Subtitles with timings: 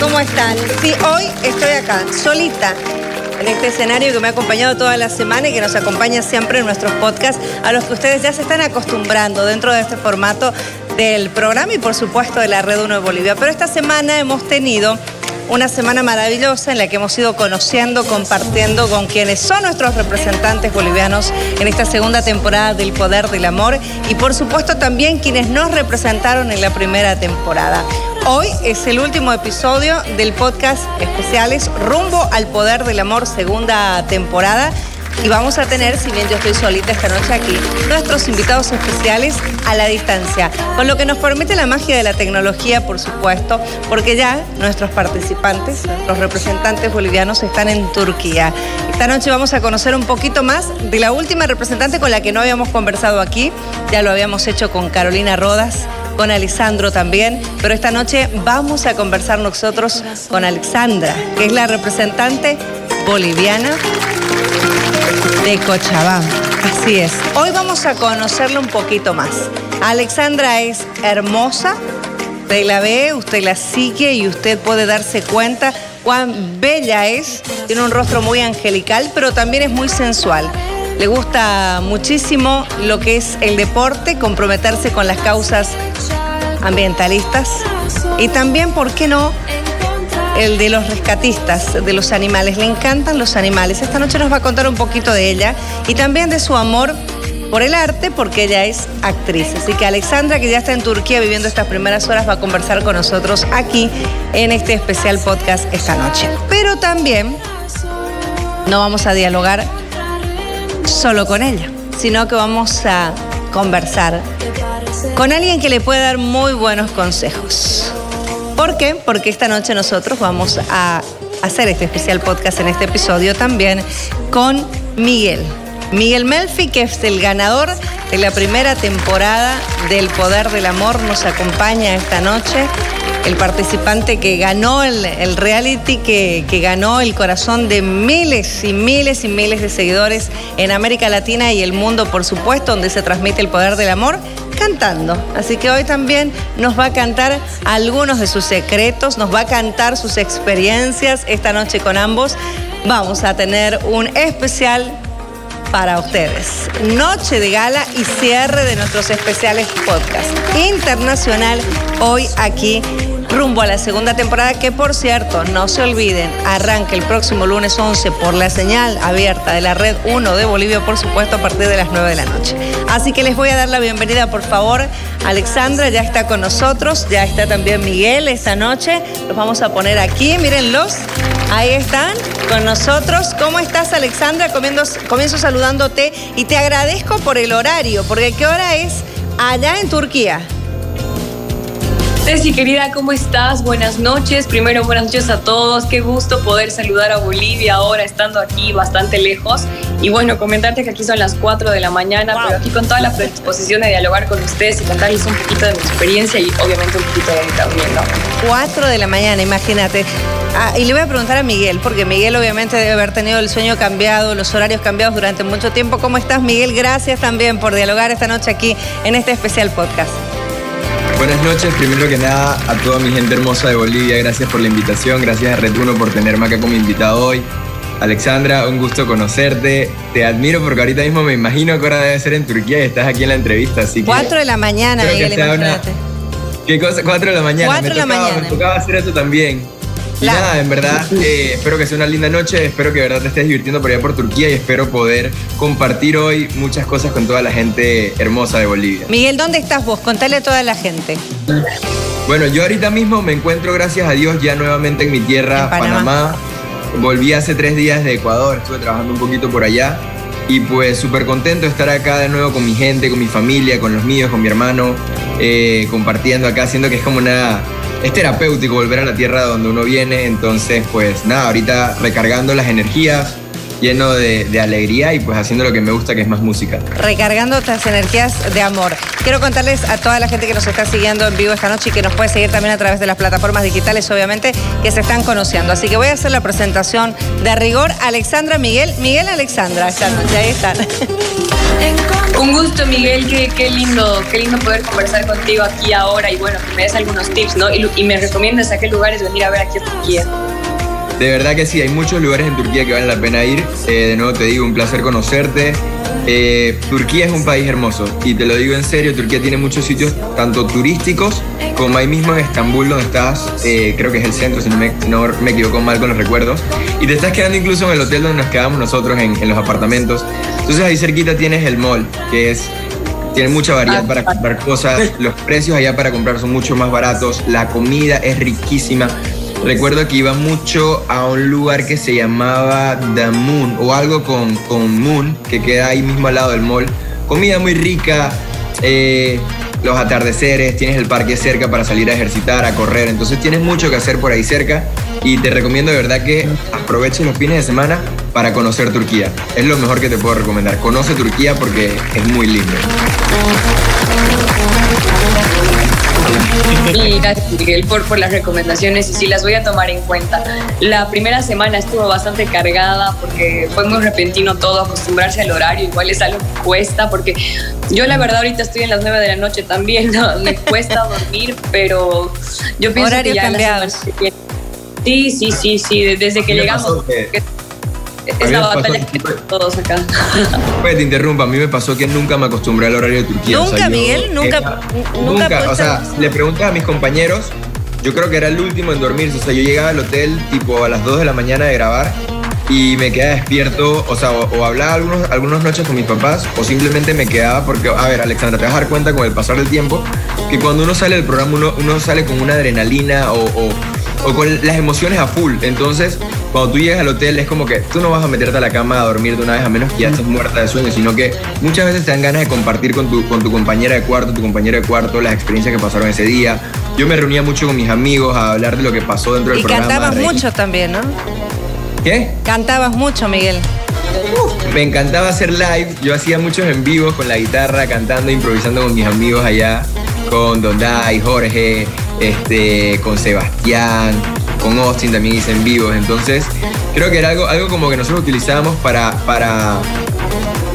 [0.00, 0.56] ¿cómo están?
[0.80, 2.74] Sí, hoy estoy acá, solita,
[3.38, 6.60] en este escenario que me ha acompañado toda la semana y que nos acompaña siempre
[6.60, 10.52] en nuestros podcasts, a los que ustedes ya se están acostumbrando dentro de este formato
[10.96, 13.34] del programa y por supuesto de la Red 1 de Bolivia.
[13.36, 14.98] Pero esta semana hemos tenido
[15.48, 20.72] una semana maravillosa en la que hemos ido conociendo, compartiendo con quienes son nuestros representantes
[20.72, 23.78] bolivianos en esta segunda temporada del Poder del Amor
[24.08, 27.84] y por supuesto también quienes nos representaron en la primera temporada.
[28.26, 34.72] Hoy es el último episodio del podcast especiales Rumbo al Poder del Amor, segunda temporada.
[35.24, 39.36] Y vamos a tener, si bien yo estoy solita esta noche aquí, nuestros invitados especiales
[39.66, 43.60] a la distancia, con lo que nos permite la magia de la tecnología, por supuesto,
[43.88, 48.52] porque ya nuestros participantes, nuestros representantes bolivianos están en Turquía.
[48.90, 52.32] Esta noche vamos a conocer un poquito más de la última representante con la que
[52.32, 53.52] no habíamos conversado aquí,
[53.90, 55.86] ya lo habíamos hecho con Carolina Rodas,
[56.20, 61.66] con Alessandro también, pero esta noche vamos a conversar nosotros con Alexandra, que es la
[61.66, 62.58] representante
[63.06, 63.70] boliviana
[65.44, 66.28] de Cochabamba.
[66.62, 67.12] Así es.
[67.36, 69.30] Hoy vamos a conocerla un poquito más.
[69.80, 71.74] Alexandra es hermosa,
[72.42, 75.72] usted la ve, usted la sigue y usted puede darse cuenta
[76.04, 77.42] cuán bella es.
[77.66, 80.52] Tiene un rostro muy angelical, pero también es muy sensual.
[81.00, 85.70] Le gusta muchísimo lo que es el deporte, comprometerse con las causas
[86.60, 87.48] ambientalistas
[88.18, 89.32] y también, ¿por qué no?,
[90.36, 92.58] el de los rescatistas de los animales.
[92.58, 93.80] Le encantan los animales.
[93.80, 95.54] Esta noche nos va a contar un poquito de ella
[95.88, 96.94] y también de su amor
[97.50, 99.54] por el arte, porque ella es actriz.
[99.56, 102.84] Así que Alexandra, que ya está en Turquía viviendo estas primeras horas, va a conversar
[102.84, 103.88] con nosotros aquí
[104.34, 106.28] en este especial podcast esta noche.
[106.50, 107.38] Pero también
[108.66, 109.64] no vamos a dialogar
[110.90, 113.12] solo con ella, sino que vamos a
[113.52, 114.20] conversar
[115.14, 117.92] con alguien que le puede dar muy buenos consejos.
[118.56, 118.94] ¿Por qué?
[118.94, 121.02] Porque esta noche nosotros vamos a
[121.42, 123.82] hacer este especial podcast en este episodio también
[124.30, 124.64] con
[124.96, 125.44] Miguel.
[125.92, 127.68] Miguel Melfi, que es el ganador
[128.10, 129.54] de la primera temporada
[129.88, 132.66] del Poder del Amor, nos acompaña esta noche.
[133.26, 139.24] El participante que ganó el, reality, que, que ganó el corazón de miles y miles
[139.24, 143.40] y miles de seguidores en América Latina y el mundo, por supuesto, donde se transmite
[143.40, 144.18] el poder del amor
[144.60, 145.16] cantando.
[145.36, 149.46] Así que hoy también nos va a cantar algunos de sus secretos, nos va a
[149.46, 152.36] cantar sus experiencias esta noche con ambos.
[152.84, 154.92] Vamos a tener un especial
[155.72, 156.68] para ustedes.
[156.94, 161.60] Noche de gala y cierre de nuestros especiales podcast internacional
[162.00, 162.82] hoy aquí
[163.30, 167.78] rumbo a la segunda temporada que por cierto, no se olviden, arranca el próximo lunes
[167.78, 171.68] 11 por la señal abierta de la red 1 de Bolivia, por supuesto, a partir
[171.68, 172.56] de las 9 de la noche.
[172.88, 174.86] Así que les voy a dar la bienvenida, por favor.
[175.24, 179.02] Alexandra ya está con nosotros, ya está también Miguel esta noche.
[179.28, 180.96] Los vamos a poner aquí, mírenlos.
[181.52, 182.14] Ahí están
[182.48, 183.34] con nosotros.
[183.38, 184.50] ¿Cómo estás, Alexandra?
[184.52, 189.02] comienzo saludándote y te agradezco por el horario, porque ¿qué hora es
[189.38, 190.40] allá en Turquía?
[192.24, 193.64] Ceci, querida, ¿cómo estás?
[193.64, 194.46] Buenas noches.
[194.46, 195.86] Primero, buenas noches a todos.
[195.86, 199.62] Qué gusto poder saludar a Bolivia ahora, estando aquí bastante lejos.
[200.02, 203.00] Y bueno, comentarte que aquí son las 4 de la mañana, pero aquí con toda
[203.00, 206.98] la predisposición de dialogar con ustedes y contarles un poquito de mi experiencia y obviamente
[206.98, 208.02] un poquito de mi también, ¿no?
[208.46, 210.04] 4 de la mañana, imagínate.
[210.56, 213.48] Ah, y le voy a preguntar a Miguel, porque Miguel obviamente debe haber tenido el
[213.48, 215.98] sueño cambiado, los horarios cambiados durante mucho tiempo.
[215.98, 216.74] ¿Cómo estás, Miguel?
[216.74, 220.10] Gracias también por dialogar esta noche aquí en este especial podcast.
[221.20, 224.68] Buenas noches, primero que nada a toda mi gente hermosa de Bolivia, gracias por la
[224.68, 227.42] invitación, gracias a Red por tenerme acá como invitado hoy.
[228.00, 232.32] Alexandra, un gusto conocerte, te admiro porque ahorita mismo me imagino que ahora debe ser
[232.32, 234.06] en Turquía y estás aquí en la entrevista, así que...
[234.06, 235.90] Cuatro de la mañana, Miguel, imagínate.
[236.66, 237.02] ¿Qué cosa?
[237.02, 237.66] Cuatro de la mañana.
[237.66, 238.40] Cuatro de la mañana.
[238.40, 239.62] Me tocaba hacer eso también.
[240.20, 243.22] Y nada, en verdad, eh, espero que sea una linda noche, espero que de verdad
[243.22, 247.26] te estés divirtiendo por allá por Turquía y espero poder compartir hoy muchas cosas con
[247.26, 249.06] toda la gente hermosa de Bolivia.
[249.08, 249.98] Miguel, ¿dónde estás vos?
[250.00, 251.16] Contale a toda la gente.
[252.26, 256.36] Bueno, yo ahorita mismo me encuentro, gracias a Dios, ya nuevamente en mi tierra, Panamá.
[256.98, 259.98] Volví hace tres días de Ecuador, estuve trabajando un poquito por allá
[260.48, 263.78] y pues súper contento de estar acá de nuevo con mi gente, con mi familia,
[263.80, 264.96] con los míos, con mi hermano,
[265.38, 267.60] eh, compartiendo acá, haciendo que es como una
[268.02, 272.68] es terapéutico volver a la tierra donde uno viene, entonces pues nada, ahorita recargando las
[272.68, 273.36] energías
[273.80, 276.78] lleno de, de, alegría y pues haciendo lo que me gusta, que es más música.
[276.96, 278.94] Recargando estas energías de amor.
[279.22, 281.92] Quiero contarles a toda la gente que nos está siguiendo en vivo esta noche y
[281.92, 285.22] que nos puede seguir también a través de las plataformas digitales, obviamente, que se están
[285.22, 285.72] conociendo.
[285.72, 287.90] Así que voy a hacer la presentación de rigor.
[288.02, 290.76] Alexandra Miguel, Miguel Alexandra, esta noche, ahí están.
[292.40, 296.58] Un gusto, Miguel, qué, qué, lindo, qué lindo poder conversar contigo aquí ahora y bueno,
[296.68, 297.70] que me des algunos tips, ¿no?
[297.74, 300.26] Y, y me recomiendas a qué lugares venir a ver aquí a Turquía.
[301.20, 303.62] De verdad que sí, hay muchos lugares en Turquía que valen la pena ir.
[303.86, 305.74] Eh, de nuevo te digo, un placer conocerte.
[306.26, 309.84] Eh, Turquía es un país hermoso y te lo digo en serio, Turquía tiene muchos
[309.84, 311.42] sitios, tanto turísticos
[311.76, 314.76] como ahí mismo en Estambul donde estás, eh, creo que es el centro, si no
[314.78, 316.60] me, no me, equivoco mal con los recuerdos,
[317.00, 319.56] y te estás quedando incluso en el hotel donde nos quedamos nosotros en, en los
[319.56, 320.24] apartamentos.
[320.60, 322.68] Entonces ahí cerquita tienes el mall, que es
[323.34, 327.42] tiene mucha variedad para comprar cosas, los precios allá para comprar son mucho más baratos,
[327.46, 329.08] la comida es riquísima.
[329.64, 334.54] Recuerdo que iba mucho a un lugar que se llamaba The Moon o algo con,
[334.68, 336.86] con Moon, que queda ahí mismo al lado del mall.
[337.28, 338.30] Comida muy rica,
[338.82, 339.38] eh,
[339.84, 343.90] los atardeceres, tienes el parque cerca para salir a ejercitar, a correr, entonces tienes mucho
[343.90, 344.84] que hacer por ahí cerca
[345.22, 347.98] y te recomiendo de verdad que aproveches los fines de semana
[348.32, 349.30] para conocer Turquía.
[349.56, 350.78] Es lo mejor que te puedo recomendar.
[350.78, 352.72] Conoce Turquía porque es muy lindo.
[356.94, 360.42] Y gracias Miguel por, por las recomendaciones y sí las voy a tomar en cuenta.
[360.80, 366.10] La primera semana estuvo bastante cargada porque fue muy repentino todo, acostumbrarse al horario, igual
[366.10, 367.34] es algo que cuesta porque
[367.90, 370.38] yo la verdad ahorita estoy en las 9 de la noche también, ¿no?
[370.40, 372.32] me cuesta dormir, pero
[372.78, 373.86] yo pienso horario que ya cambiado.
[375.04, 377.04] Sí, sí, sí, sí, desde que llegamos.
[378.38, 379.96] Es la batalla que todos acá.
[380.80, 383.58] Pues te interrumpa, a mí me pasó que nunca me acostumbré al horario de Turquía.
[383.58, 384.34] ¿Nunca, o sea, Miguel?
[384.34, 384.58] ¿Nunca?
[384.58, 384.80] Era,
[385.14, 387.46] nunca, nunca o sea, le preguntas a mis compañeros,
[388.02, 390.84] yo creo que era el último en dormirse, o sea, yo llegaba al hotel tipo
[390.84, 392.12] a las 2 de la mañana de grabar
[392.70, 396.46] y me quedaba despierto, o sea, o, o hablaba algunos, algunas noches con mis papás
[396.56, 399.32] o simplemente me quedaba porque, a ver, Alexandra, te vas a dar cuenta con el
[399.32, 400.02] pasar del tiempo
[400.48, 403.68] que cuando uno sale del programa uno, uno sale con una adrenalina o, o
[404.24, 405.54] o con las emociones a full.
[405.62, 406.18] Entonces,
[406.52, 408.70] cuando tú llegas al hotel es como que tú no vas a meterte a la
[408.70, 411.14] cama a dormir de una vez a menos que ya estés muerta de sueño, sino
[411.14, 414.32] que muchas veces te dan ganas de compartir con tu, con tu compañera de cuarto,
[414.32, 416.60] tu compañero de cuarto, las experiencias que pasaron ese día.
[416.96, 419.60] Yo me reunía mucho con mis amigos a hablar de lo que pasó dentro del
[419.60, 419.86] y programa.
[419.86, 421.00] Y cantabas mucho también, ¿no?
[422.02, 422.32] ¿Qué?
[422.44, 423.58] Cantabas mucho, Miguel.
[424.74, 428.94] Me encantaba hacer live, yo hacía muchos en vivos con la guitarra, cantando, improvisando con
[428.94, 429.82] mis amigos allá,
[430.30, 431.86] con Dondai, Jorge,
[432.20, 434.14] este, con Sebastián,
[434.62, 435.96] con Austin también hice en vivos.
[435.96, 436.44] Entonces,
[436.94, 439.80] creo que era algo, algo como que nosotros utilizábamos para, para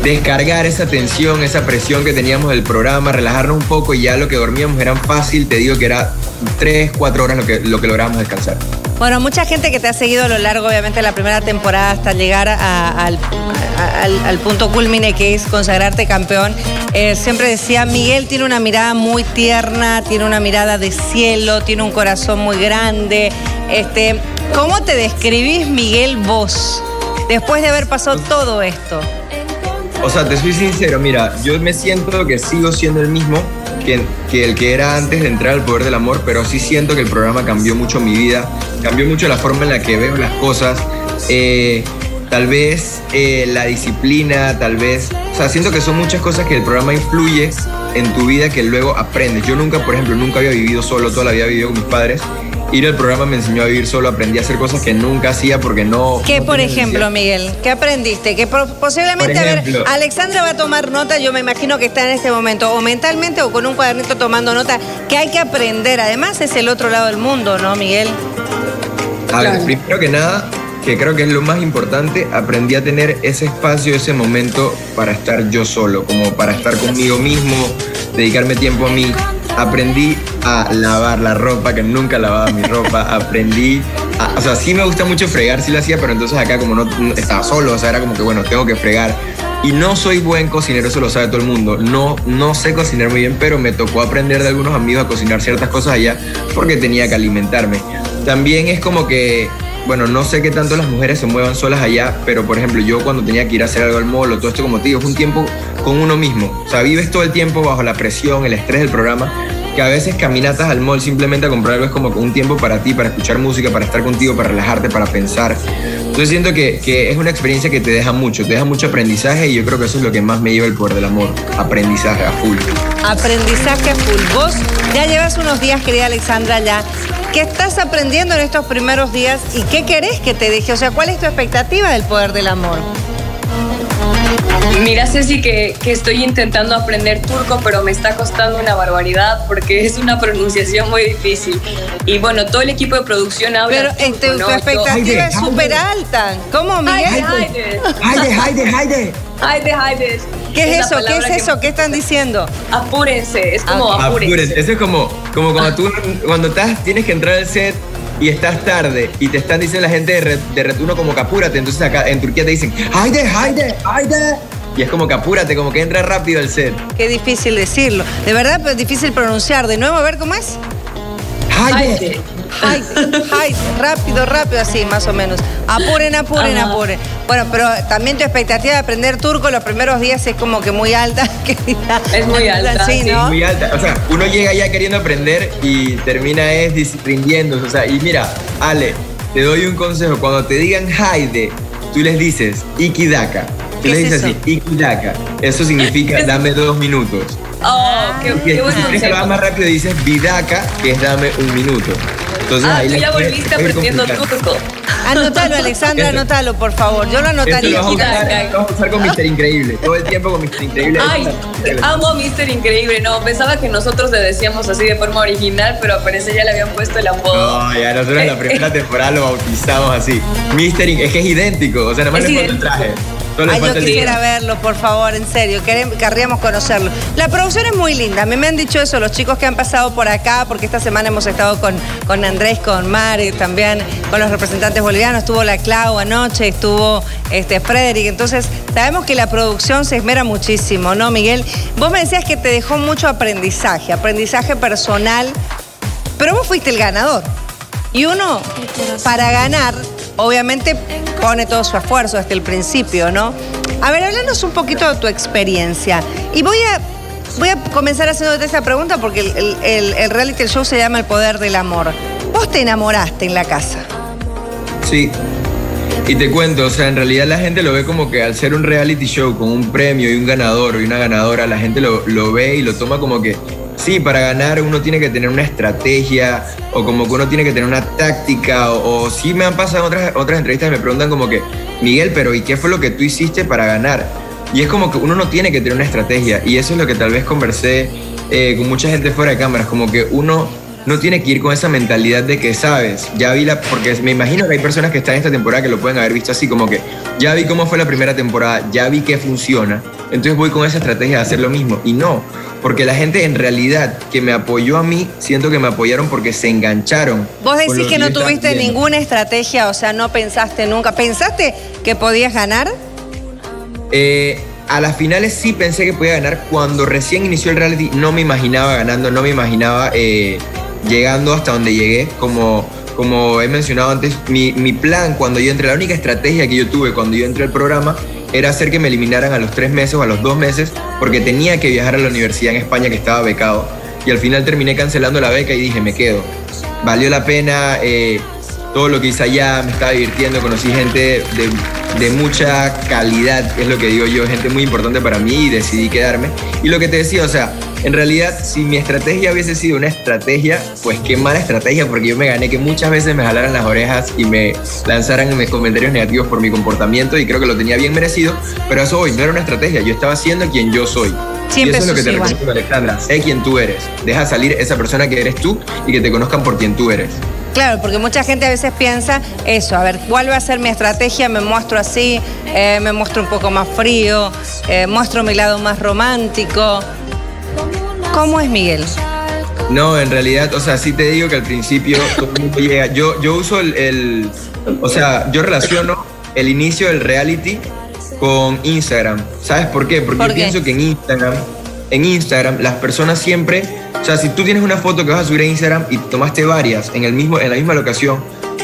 [0.03, 4.27] descargar esa tensión, esa presión que teníamos del programa, relajarnos un poco y ya lo
[4.27, 6.13] que dormíamos era fácil, te digo que era
[6.59, 8.57] 3, 4 horas lo que, lo que lográbamos descansar.
[8.97, 11.91] Bueno, mucha gente que te ha seguido a lo largo, obviamente, de la primera temporada
[11.91, 16.55] hasta llegar a, al, punto culmine que es consagrarte campeón,
[16.93, 21.83] eh, siempre decía, Miguel tiene una mirada muy tierna, tiene una mirada de cielo, tiene
[21.83, 23.33] un corazón muy grande.
[23.69, 24.19] Este,
[24.53, 26.81] ¿Cómo te describís, Miguel, vos,
[27.27, 29.01] después de haber pasado todo esto?
[30.03, 33.41] O sea, te soy sincero, mira, yo me siento que sigo siendo el mismo
[33.85, 37.01] que, el que era antes de entrar al poder del amor, pero sí siento que
[37.01, 38.49] el programa cambió mucho mi vida,
[38.81, 40.79] cambió mucho la forma en la que veo las cosas.
[41.29, 41.83] Eh,
[42.29, 46.57] tal vez eh, la disciplina, tal vez, o sea, siento que son muchas cosas que
[46.57, 47.51] el programa influye
[47.93, 49.45] en tu vida que luego aprendes.
[49.45, 52.21] Yo nunca, por ejemplo, nunca había vivido solo, toda la vida vivido con mis padres.
[52.75, 55.61] Ir al programa me enseñó a vivir solo, aprendí a hacer cosas que nunca hacía
[55.61, 56.21] porque no...
[56.25, 57.49] ¿Qué, no por ejemplo, Miguel?
[57.63, 58.35] ¿Qué aprendiste?
[58.35, 61.85] Que posiblemente, por ejemplo, a ver, Alexandra va a tomar nota, yo me imagino que
[61.85, 64.77] está en este momento, o mentalmente o con un cuadernito tomando nota,
[65.07, 66.01] que hay que aprender.
[66.01, 68.09] Además, es el otro lado del mundo, ¿no, Miguel?
[69.31, 69.65] A ver, claro.
[69.65, 70.51] primero que nada,
[70.83, 75.13] que creo que es lo más importante, aprendí a tener ese espacio, ese momento para
[75.13, 77.55] estar yo solo, como para estar conmigo mismo,
[78.17, 79.13] dedicarme tiempo a mí.
[79.57, 83.01] Aprendí a lavar la ropa, que nunca lavaba mi ropa.
[83.15, 83.81] Aprendí
[84.19, 86.75] a, o sea, sí me gusta mucho fregar, sí lo hacía, pero entonces acá como
[86.75, 89.15] no, no estaba solo, o sea, era como que bueno, tengo que fregar.
[89.63, 91.77] Y no soy buen cocinero, eso lo sabe todo el mundo.
[91.77, 95.41] No, no sé cocinar muy bien, pero me tocó aprender de algunos amigos a cocinar
[95.41, 96.19] ciertas cosas allá
[96.53, 97.81] porque tenía que alimentarme.
[98.25, 99.49] También es como que
[99.85, 103.03] bueno, no sé qué tanto las mujeres se muevan solas allá, pero por ejemplo, yo
[103.03, 104.99] cuando tenía que ir a hacer algo al mall o todo esto, como te digo,
[104.99, 105.45] es un tiempo
[105.83, 106.63] con uno mismo.
[106.65, 109.31] O sea, vives todo el tiempo bajo la presión, el estrés del programa,
[109.75, 112.79] que a veces caminatas al mall simplemente a comprar algo es como un tiempo para
[112.79, 115.55] ti, para escuchar música, para estar contigo, para relajarte, para pensar.
[115.97, 119.49] Entonces siento que, que, es una experiencia que te deja mucho, te deja mucho aprendizaje
[119.49, 121.29] y yo creo que eso es lo que más me lleva el poder del amor,
[121.57, 122.57] aprendizaje a full.
[123.03, 124.21] Aprendizaje a full.
[124.33, 124.55] Vos
[124.93, 126.81] ya llevas unos días, querida Alexandra, ya.
[127.33, 130.71] ¿Qué estás aprendiendo en estos primeros días y qué querés que te deje?
[130.71, 132.79] O sea, ¿cuál es tu expectativa del poder del amor?
[134.83, 139.85] Mira, Ceci, que, que, estoy intentando aprender turco, pero me está costando una barbaridad porque
[139.85, 141.59] es una pronunciación muy difícil.
[142.05, 143.75] Y bueno, todo el equipo de producción habla.
[143.75, 146.35] Pero este, tu expectativa es súper alta.
[146.51, 147.23] ¿Cómo, Miguel?
[147.23, 147.81] Haide,
[148.33, 149.13] Haide, Haide.
[149.41, 150.19] Haide, Haide.
[150.53, 150.95] ¿Qué es, eso?
[151.05, 151.59] ¿Qué es eso?
[151.59, 152.45] ¿Qué están diciendo?
[152.71, 154.57] Apúrense, es como ah, apúrense.
[154.57, 155.91] Eso es como, como cuando tú
[156.25, 157.75] cuando estás, tienes que entrar al set
[158.19, 161.57] y estás tarde y te están diciendo la gente de, de retorno como que apúrate.
[161.57, 164.35] Entonces acá en Turquía te dicen, ¡Haide, Haide, Haide!
[164.77, 166.73] Y es como que apúrate, como que entra rápido el set.
[166.97, 168.03] Qué difícil decirlo.
[168.25, 169.67] De verdad, pero es difícil pronunciar.
[169.67, 170.57] De nuevo, a ver cómo es.
[171.57, 172.19] Haide.
[172.61, 173.55] Haide.
[173.79, 175.39] Rápido, rápido, así, más o menos.
[175.67, 176.99] Apuren, apuren, apuren.
[177.27, 180.93] Bueno, pero también tu expectativa de aprender turco los primeros días es como que muy
[180.93, 181.27] alta.
[182.13, 182.85] es muy alta.
[182.85, 183.27] Sí, ¿no?
[183.27, 183.71] muy alta.
[183.73, 187.65] O sea, uno llega ya queriendo aprender y termina es rindiéndose.
[187.65, 188.93] O sea, y mira, Ale,
[189.33, 190.17] te doy un consejo.
[190.17, 191.51] Cuando te digan Haide,
[191.93, 193.45] tú les dices Ikidaka.
[193.81, 194.35] ¿Qué le dices así?
[194.45, 195.13] Ikidaka.
[195.41, 197.37] Eso significa dame dos minutos.
[197.63, 198.77] Oh, qué, qué bueno.
[198.99, 201.91] Si hagas más rápido, dices Vidaka, que es dame un minuto.
[202.45, 204.55] Entonces, ah, ahí tú ya volviste aprendiendo turco.
[205.07, 207.09] Anótalo, Alexandra, anótalo, por favor.
[207.09, 207.81] Yo lo anotaría.
[207.81, 209.79] Lo vamos, a usar, con Mister Increíble.
[209.83, 210.99] Todo el tiempo con Mister Increíble.
[211.09, 211.27] Ay,
[211.81, 213.01] amo a Mister Increíble.
[213.01, 216.69] No, pensaba que nosotros le decíamos así de forma original, pero parece ya le habían
[216.69, 217.63] puesto el apodo.
[217.63, 220.21] No, ya nosotros en la primera temporada lo bautizamos así.
[220.53, 221.87] Mister Es que es idéntico.
[221.87, 222.93] O sea, nada más le falta el traje.
[223.37, 225.61] Ay, yo quisiera verlo, por favor, en serio.
[225.63, 226.89] Querríamos conocerlo.
[227.15, 228.25] La producción es muy linda.
[228.25, 231.09] Me, me han dicho eso los chicos que han pasado por acá, porque esta semana
[231.09, 231.75] hemos estado con,
[232.07, 235.19] con Andrés, con Mari, también con los representantes bolivianos.
[235.19, 238.07] Estuvo la Clau anoche, estuvo este, Frederick.
[238.07, 241.43] Entonces, sabemos que la producción se esmera muchísimo, ¿no, Miguel?
[241.77, 245.31] Vos me decías que te dejó mucho aprendizaje, aprendizaje personal,
[246.17, 247.23] pero vos fuiste el ganador.
[247.91, 248.41] Y uno,
[249.03, 249.73] para ganar,
[250.17, 250.75] obviamente
[251.21, 253.33] pone todo su esfuerzo desde el principio, ¿no?
[253.81, 256.01] A ver, háblanos un poquito de tu experiencia.
[256.33, 256.79] Y voy a,
[257.39, 261.55] voy a comenzar haciéndote esa pregunta porque el, reality show se llama El Poder del
[261.55, 261.91] Amor.
[262.33, 263.79] ¿Vos te enamoraste en la casa?
[264.89, 265.11] Sí.
[266.07, 268.53] Y te cuento, o sea, en realidad la gente lo ve como que al ser
[268.53, 272.07] un reality show con un premio y un ganador y una ganadora, la gente lo,
[272.07, 273.35] lo ve y lo toma como que
[273.85, 277.51] sí, para ganar uno tiene que tener una estrategia o como que uno tiene que
[277.51, 281.29] tener una táctica o, sí me han pasado otras, otras entrevistas y me preguntan como
[281.29, 281.43] que,
[281.83, 284.07] Miguel, pero ¿y qué fue lo que tú hiciste para ganar?
[284.55, 286.87] Y es como que uno no tiene que tener una estrategia y eso es lo
[286.87, 287.89] que tal vez conversé
[288.31, 290.47] eh, con mucha gente fuera de cámaras, como que uno
[290.85, 294.11] no tiene que ir con esa mentalidad de que sabes, ya vi la, porque me
[294.11, 296.47] imagino que hay personas que están en esta temporada que lo pueden haber visto así,
[296.47, 296.81] como que
[297.19, 300.77] ya vi cómo fue la primera temporada, ya vi que funciona, entonces voy con esa
[300.77, 301.81] estrategia de hacer lo mismo.
[301.83, 302.21] Y no,
[302.61, 306.33] porque la gente en realidad que me apoyó a mí, siento que me apoyaron porque
[306.33, 307.27] se engancharon.
[307.43, 310.93] Vos decís que no tuviste ninguna estrategia, o sea, no pensaste nunca.
[310.93, 312.71] ¿Pensaste que podías ganar?
[313.91, 316.45] Eh, a las finales sí pensé que podía ganar.
[316.49, 320.39] Cuando recién inició el reality no me imaginaba ganando, no me imaginaba eh,
[320.87, 322.07] llegando hasta donde llegué.
[322.19, 326.55] Como, como he mencionado antes, mi, mi plan cuando yo entré, la única estrategia que
[326.55, 327.95] yo tuve cuando yo entré al programa
[328.33, 331.21] era hacer que me eliminaran a los tres meses o a los dos meses porque
[331.21, 333.67] tenía que viajar a la universidad en España que estaba becado.
[334.05, 336.21] Y al final terminé cancelando la beca y dije, me quedo.
[336.83, 338.19] Valió la pena eh,
[338.73, 341.49] todo lo que hice allá, me estaba divirtiendo, conocí gente de,
[341.97, 345.87] de, mucha calidad, es lo que digo yo, gente muy importante para mí y decidí
[345.87, 346.27] quedarme.
[346.61, 347.53] Y lo que te decía, o sea,
[347.85, 352.17] en realidad, si mi estrategia hubiese sido una estrategia, pues qué mala estrategia, porque yo
[352.17, 354.53] me gané que muchas veces me jalaran las orejas y me
[354.87, 358.33] lanzaran comentarios negativos por mi comportamiento y creo que lo tenía bien merecido,
[358.67, 361.13] pero eso hoy no era una estrategia, yo estaba siendo quien yo soy.
[361.55, 362.99] y eso es lo que te recomiendo, Alexandra.
[362.99, 363.83] Sé quién tú eres.
[364.03, 367.11] Deja salir esa persona que eres tú y que te conozcan por quien tú eres.
[367.55, 370.67] Claro, porque mucha gente a veces piensa eso, a ver, ¿cuál va a ser mi
[370.67, 371.29] estrategia?
[371.29, 374.29] Me muestro así, eh, me muestro un poco más frío,
[374.67, 376.81] eh, muestro mi lado más romántico.
[378.15, 378.85] ¿Cómo es Miguel?
[379.69, 382.85] No, en realidad, o sea, sí te digo que al principio todo el mundo llega.
[382.85, 384.31] Yo, yo uso el,
[384.81, 387.59] O sea, yo relaciono el inicio del reality
[388.17, 389.21] con Instagram.
[389.43, 390.01] ¿Sabes por qué?
[390.01, 391.33] Porque pienso que en Instagram,
[391.91, 393.63] en Instagram, las personas siempre.
[394.01, 396.45] O sea, si tú tienes una foto que vas a subir a Instagram y tomaste
[396.45, 398.23] varias en, el mismo, en la misma locación,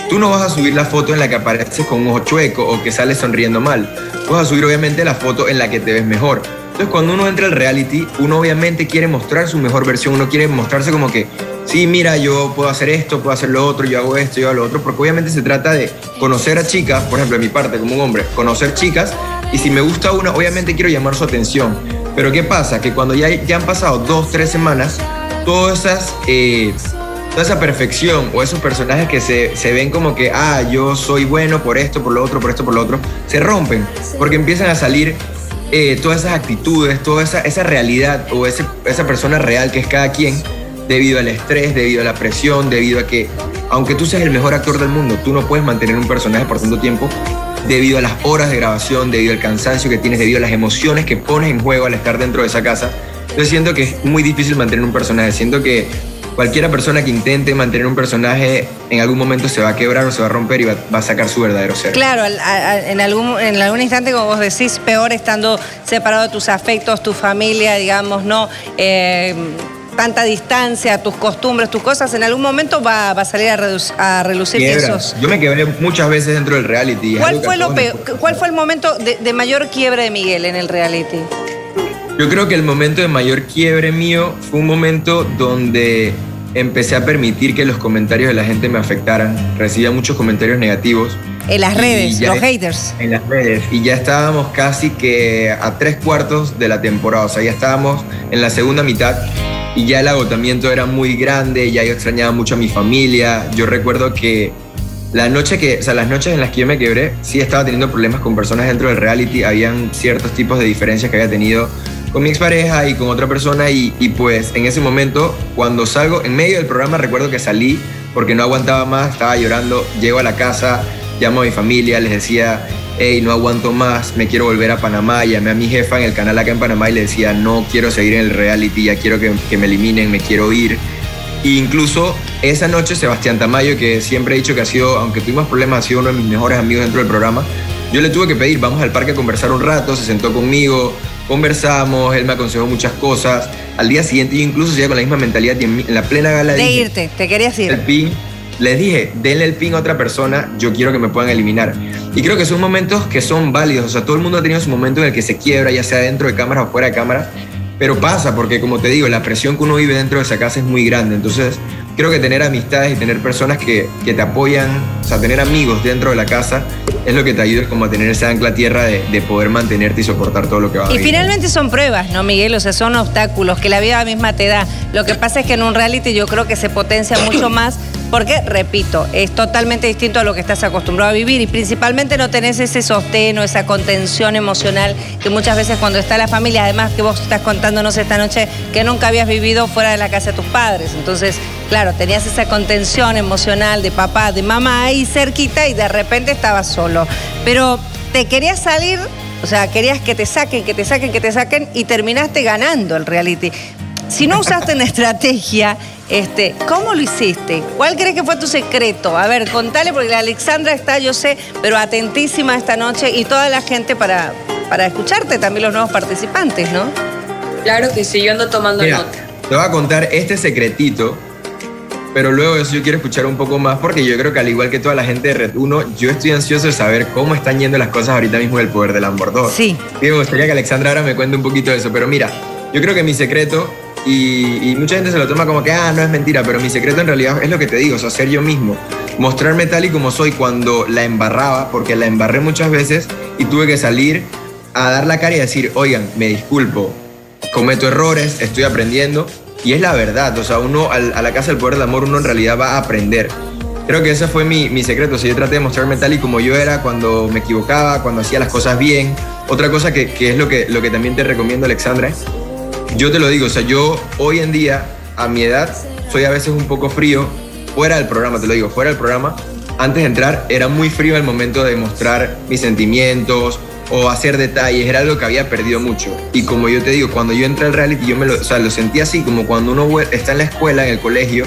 [0.10, 2.66] tú no vas a subir la foto en la que apareces con un ojo chueco
[2.66, 3.94] o que sales sonriendo mal.
[4.30, 6.42] Vas a subir, obviamente, la foto en la que te ves mejor.
[6.82, 10.48] Entonces cuando uno entra al reality, uno obviamente quiere mostrar su mejor versión, uno quiere
[10.48, 11.28] mostrarse como que,
[11.66, 14.62] sí, mira, yo puedo hacer esto, puedo hacer lo otro, yo hago esto, yo hago
[14.62, 17.78] lo otro, porque obviamente se trata de conocer a chicas, por ejemplo, de mi parte
[17.78, 19.14] como un hombre, conocer chicas,
[19.54, 21.78] y si me gusta una, obviamente quiero llamar su atención.
[22.16, 22.82] Pero ¿qué pasa?
[22.82, 24.98] Que cuando ya, ya han pasado dos, tres semanas,
[25.46, 26.16] todas esas...
[26.26, 26.74] Eh,
[27.30, 31.24] toda esa perfección o esos personajes que se, se, ven como que, ah, yo soy
[31.24, 34.70] bueno por esto, por lo otro, por esto, por lo otro, se rompen porque empiezan
[34.70, 35.16] a salir
[35.72, 40.12] eh, todas esas actitudes, toda esa, esa realidad o esa persona real que es cada
[40.12, 40.42] quien
[40.88, 43.30] debido al estrés, debido a la presión, debido a que,
[43.70, 46.60] aunque tú seas el mejor actor del mundo, tú no puedes mantener un personaje por
[46.60, 47.08] tanto tiempo
[47.68, 51.06] debido a las horas de grabación, debido al cansancio que tienes, debido a las emociones
[51.06, 52.92] que pones en juego al estar dentro de esa casa.
[53.38, 55.88] Yo siento que es muy difícil mantener un personaje, siento que
[56.36, 60.12] cualquiera persona que intente mantener un personaje en algún momento se va a quebrar o
[60.12, 61.92] se va a romper y va, a sacar su verdadero ser.
[61.92, 67.04] Claro, en, algún, en algún instante, como vos decís, peor estando separado de tus afectos,
[67.04, 68.50] tu familia, digamos, ¿no?
[68.78, 69.36] Eh,
[69.96, 75.16] tanta distancia, tus costumbres, tus cosas, en algún momento va, a salir a, relucir esos.
[75.20, 77.18] Yo me quebré muchas veces dentro del reality.
[77.18, 77.74] ¿Cuál fue, lo
[78.20, 81.20] ¿Cuál fue el momento de, de mayor quiebre de Miguel en el reality?
[82.22, 86.14] Yo creo que el momento de mayor quiebre mío fue un momento donde
[86.54, 89.58] empecé a permitir que los comentarios de la gente me afectaran.
[89.58, 91.18] Recibía muchos comentarios negativos.
[91.48, 92.94] En las redes, los haters.
[93.00, 93.64] En las redes.
[93.72, 97.26] Y ya estábamos casi que a tres cuartos de la temporada.
[97.26, 99.18] O sea, ya estábamos en la segunda mitad
[99.76, 101.72] y ya el agotamiento era muy grande.
[101.72, 103.50] Ya yo extrañaba mucho a mi familia.
[103.56, 104.52] Yo recuerdo que
[105.12, 107.66] la noche que, o sea, las noches en las que yo me quebré, sí estaba
[107.66, 109.44] teniendo problemas con personas dentro del reality.
[109.44, 111.68] Habían ciertos tipos de diferencias que había tenido
[112.12, 116.36] con mi expareja y con otra persona y, pues en ese momento cuando salgo, en
[116.36, 117.80] medio del programa recuerdo que salí
[118.14, 120.84] porque no aguantaba más, estaba llorando, llego a la casa,
[121.20, 122.68] llamo a mi familia, les decía,
[123.00, 126.14] hey, no aguanto más, me quiero volver a Panamá, llamé a mi jefa en el
[126.14, 129.18] canal acá en Panamá y le decía, no quiero seguir en el reality, ya quiero
[129.18, 130.78] que, que me eliminen, me quiero ir.
[131.44, 135.48] E incluso esa noche Sebastián Tamayo, que siempre he dicho que ha sido, aunque tuvimos
[135.48, 137.44] problemas, ha sido uno de mis mejores amigos dentro del programa,
[137.94, 140.96] yo le tuve que pedir, vamos al parque a conversar un rato, se sentó conmigo,
[141.32, 143.48] conversamos, él me aconsejó muchas cosas.
[143.78, 146.56] Al día siguiente yo incluso seguía con la misma mentalidad y en, la plena gala
[146.56, 147.72] de irte, te querías ir.
[147.72, 148.12] El pin,
[148.60, 151.74] les dije, denle el pin a otra persona, yo quiero que me puedan eliminar.
[152.14, 154.60] Y creo que son momentos que son válidos, o sea, todo el mundo ha tenido
[154.60, 156.94] su momento en el que se quiebra, ya sea dentro de cámara o fuera de
[156.94, 157.32] cámara,
[157.82, 160.60] pero pasa porque como te digo, la presión que uno vive dentro de esa casa
[160.60, 161.58] es muy grande, entonces
[161.98, 164.70] creo que tener amistades y tener personas que, que, te apoyan,
[165.02, 166.62] o sea, tener amigos dentro de la casa,
[167.08, 170.02] es lo que te ayuda como a tener esa ancla tierra de, de poder mantenerte
[170.02, 172.54] y soportar todo lo que va a Y finalmente son pruebas, ¿no, Miguel?
[172.54, 174.68] O sea, son obstáculos que la vida misma te da.
[174.94, 177.80] Lo que pasa es que en un reality yo creo que se potencia mucho más
[178.12, 182.30] porque, repito, es totalmente distinto a lo que estás acostumbrado a vivir y principalmente no
[182.30, 186.92] tenés ese sostén o esa contención emocional que muchas veces cuando está la familia, además
[186.92, 190.36] que vos estás contándonos esta noche que nunca habías vivido fuera de la casa de
[190.36, 190.92] tus padres.
[190.94, 191.38] Entonces,
[191.70, 196.68] claro, tenías esa contención emocional de papá, de mamá ahí cerquita y de repente estabas
[196.68, 197.08] solo.
[197.46, 197.80] Pero
[198.12, 199.00] te querías salir
[199.44, 202.96] o sea, querías que te saquen, que te saquen, que te saquen y terminaste ganando
[202.96, 203.52] el reality.
[204.12, 205.78] Si no usaste una estrategia,
[206.10, 207.64] este, ¿cómo lo hiciste?
[207.78, 209.18] ¿Cuál crees que fue tu secreto?
[209.18, 213.48] A ver, contale, porque la Alexandra está, yo sé, pero atentísima esta noche y toda
[213.48, 214.34] la gente para,
[214.70, 216.84] para escucharte, también los nuevos participantes, ¿no?
[217.64, 219.12] Claro que sí, yo ando tomando nota.
[219.48, 221.18] Te voy a contar este secretito,
[222.14, 224.70] pero luego eso yo quiero escuchar un poco más porque yo creo que al igual
[224.70, 227.78] que toda la gente de Red 1, yo estoy ansioso de saber cómo están yendo
[227.78, 229.50] las cosas ahorita mismo del poder del Ambordor.
[229.50, 229.78] Sí.
[230.02, 232.30] Y me gustaría que Alexandra ahora me cuente un poquito de eso, pero mira,
[232.74, 233.74] yo creo que mi secreto
[234.06, 237.02] y, mucha gente se lo toma como que, ah, no es mentira, pero mi secreto
[237.02, 238.76] en realidad es lo que te digo, o sea, yo mismo.
[239.20, 243.68] Mostrarme tal y como soy cuando la embarraba, porque la embarré muchas veces y tuve
[243.68, 244.24] que salir
[244.74, 246.94] a dar la cara y decir, oigan, me disculpo,
[247.54, 249.28] cometo errores, estoy aprendiendo.
[249.64, 252.18] Y es la verdad, o sea, uno a la casa del poder del amor, uno
[252.18, 253.30] en realidad va a aprender.
[253.86, 256.18] Creo que ese fue mi, mi secreto, o sea, yo traté de mostrarme tal y
[256.18, 259.14] como yo era cuando me equivocaba, cuando hacía las cosas bien.
[259.50, 262.12] Otra cosa que, que es lo que, lo que también te recomiendo, Alexandra,
[262.98, 265.76] yo te lo digo, o sea, yo hoy en día, a mi edad,
[266.12, 267.28] soy a veces un poco frío,
[267.76, 269.36] fuera del programa, te lo digo, fuera del programa.
[269.78, 274.88] Antes de entrar era muy frío el momento de mostrar mis sentimientos o hacer detalles,
[274.88, 276.16] era algo que había perdido mucho.
[276.34, 278.60] Y como yo te digo, cuando yo entré al reality, yo me lo, o sea,
[278.60, 281.46] lo sentí así, como cuando uno está en la escuela, en el colegio,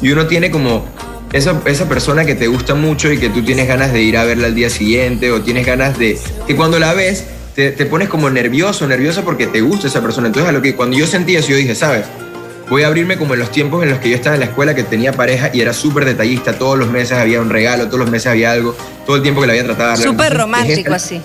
[0.00, 0.86] y uno tiene como
[1.32, 4.24] esa, esa, persona que te gusta mucho y que tú tienes ganas de ir a
[4.24, 7.24] verla al día siguiente o tienes ganas de que cuando la ves
[7.54, 10.28] te, pones como nervioso, nervioso porque te gusta esa persona.
[10.28, 12.06] Entonces, a lo que cuando yo sentí eso, yo dije, ¿sabes?
[12.68, 14.74] Voy a abrirme como en los tiempos en los que yo estaba en la escuela,
[14.74, 16.54] que tenía pareja y era súper detallista.
[16.54, 19.46] Todos los meses había un regalo, todos los meses había algo, todo el tiempo que
[19.46, 21.20] la había tratado Súper romántico así.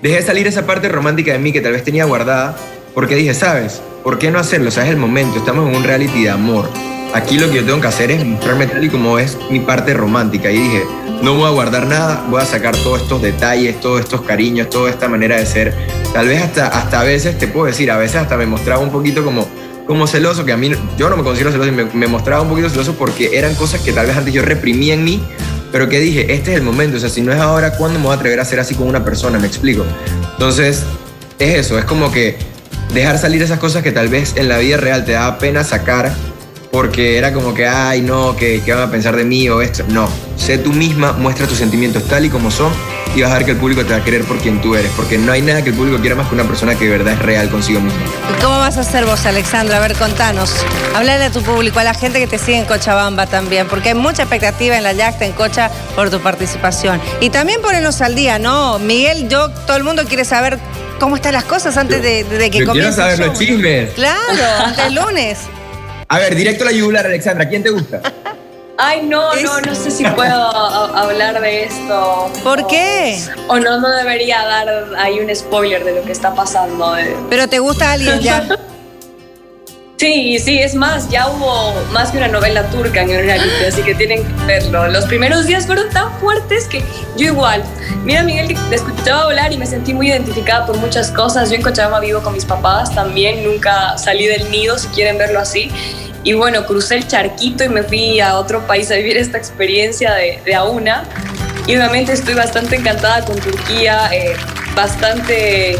[0.00, 2.56] dejé salir esa parte romántica de mí que tal vez tenía guardada,
[2.94, 3.80] porque dije, ¿sabes?
[4.04, 4.68] ¿Por qué no hacerlo?
[4.68, 6.68] O sea, es el momento, estamos en un reality de amor.
[7.14, 9.92] Aquí lo que yo tengo que hacer es mostrarme tal y como es mi parte
[9.92, 10.50] romántica.
[10.50, 10.84] Y dije,
[11.22, 14.90] no voy a guardar nada, voy a sacar todos estos detalles, todos estos cariños, toda
[14.90, 15.74] esta manera de ser.
[16.14, 18.90] Tal vez hasta, hasta a veces, te puedo decir, a veces hasta me mostraba un
[18.90, 19.46] poquito como,
[19.86, 22.70] como celoso, que a mí, yo no me considero celoso, me, me mostraba un poquito
[22.70, 25.22] celoso porque eran cosas que tal vez antes yo reprimía en mí,
[25.70, 28.06] pero que dije, este es el momento, o sea, si no es ahora, ¿cuándo me
[28.06, 29.38] voy a atrever a ser así con una persona?
[29.38, 29.84] Me explico.
[30.32, 30.82] Entonces,
[31.38, 32.36] es eso, es como que
[32.94, 36.12] dejar salir esas cosas que tal vez en la vida real te da pena sacar
[36.72, 39.84] porque era como que, ay, no, ¿qué, ¿qué, van a pensar de mí o esto?
[39.88, 42.72] No, sé tú misma, muestra tus sentimientos tal y como son
[43.14, 44.90] y vas a ver que el público te va a querer por quien tú eres,
[44.96, 47.12] porque no hay nada que el público quiera más que una persona que de verdad
[47.12, 48.00] es real consigo misma.
[48.30, 49.76] ¿Y cómo vas a hacer vos, Alexandra?
[49.76, 50.54] A ver, contanos.
[50.94, 53.94] Háblale a tu público, a la gente que te sigue en Cochabamba también, porque hay
[53.94, 57.02] mucha expectativa en la Yacta, en Cocha, por tu participación.
[57.20, 58.78] Y también ponernos al día, ¿no?
[58.78, 60.58] Miguel, yo, todo el mundo quiere saber
[60.98, 62.72] cómo están las cosas antes de, de que comience.
[62.72, 63.90] Quiero saber los chismes.
[63.90, 65.38] Claro, antes del lunes.
[66.08, 67.48] A ver, directo a la yugular, Alexandra.
[67.48, 68.00] ¿Quién te gusta?
[68.78, 70.32] Ay, no, no, no sé si puedo
[70.96, 72.30] hablar de esto.
[72.42, 73.18] ¿Por qué?
[73.48, 76.96] O no, no debería dar ahí un spoiler de lo que está pasando.
[77.30, 78.46] Pero te gusta alguien ya.
[80.02, 83.82] Sí, sí, es más, ya hubo más que una novela turca en el reality, así
[83.82, 84.88] que tienen que verlo.
[84.88, 86.82] Los primeros días fueron tan fuertes que
[87.16, 87.62] yo igual.
[88.02, 91.50] Mira, Miguel, te escuchaba hablar y me sentí muy identificada por muchas cosas.
[91.50, 95.38] Yo en Cochabamba vivo con mis papás también, nunca salí del nido, si quieren verlo
[95.38, 95.70] así.
[96.24, 100.14] Y bueno, crucé el charquito y me fui a otro país a vivir esta experiencia
[100.14, 101.04] de, de a una.
[101.68, 104.34] Y obviamente estoy bastante encantada con Turquía, eh,
[104.74, 105.78] bastante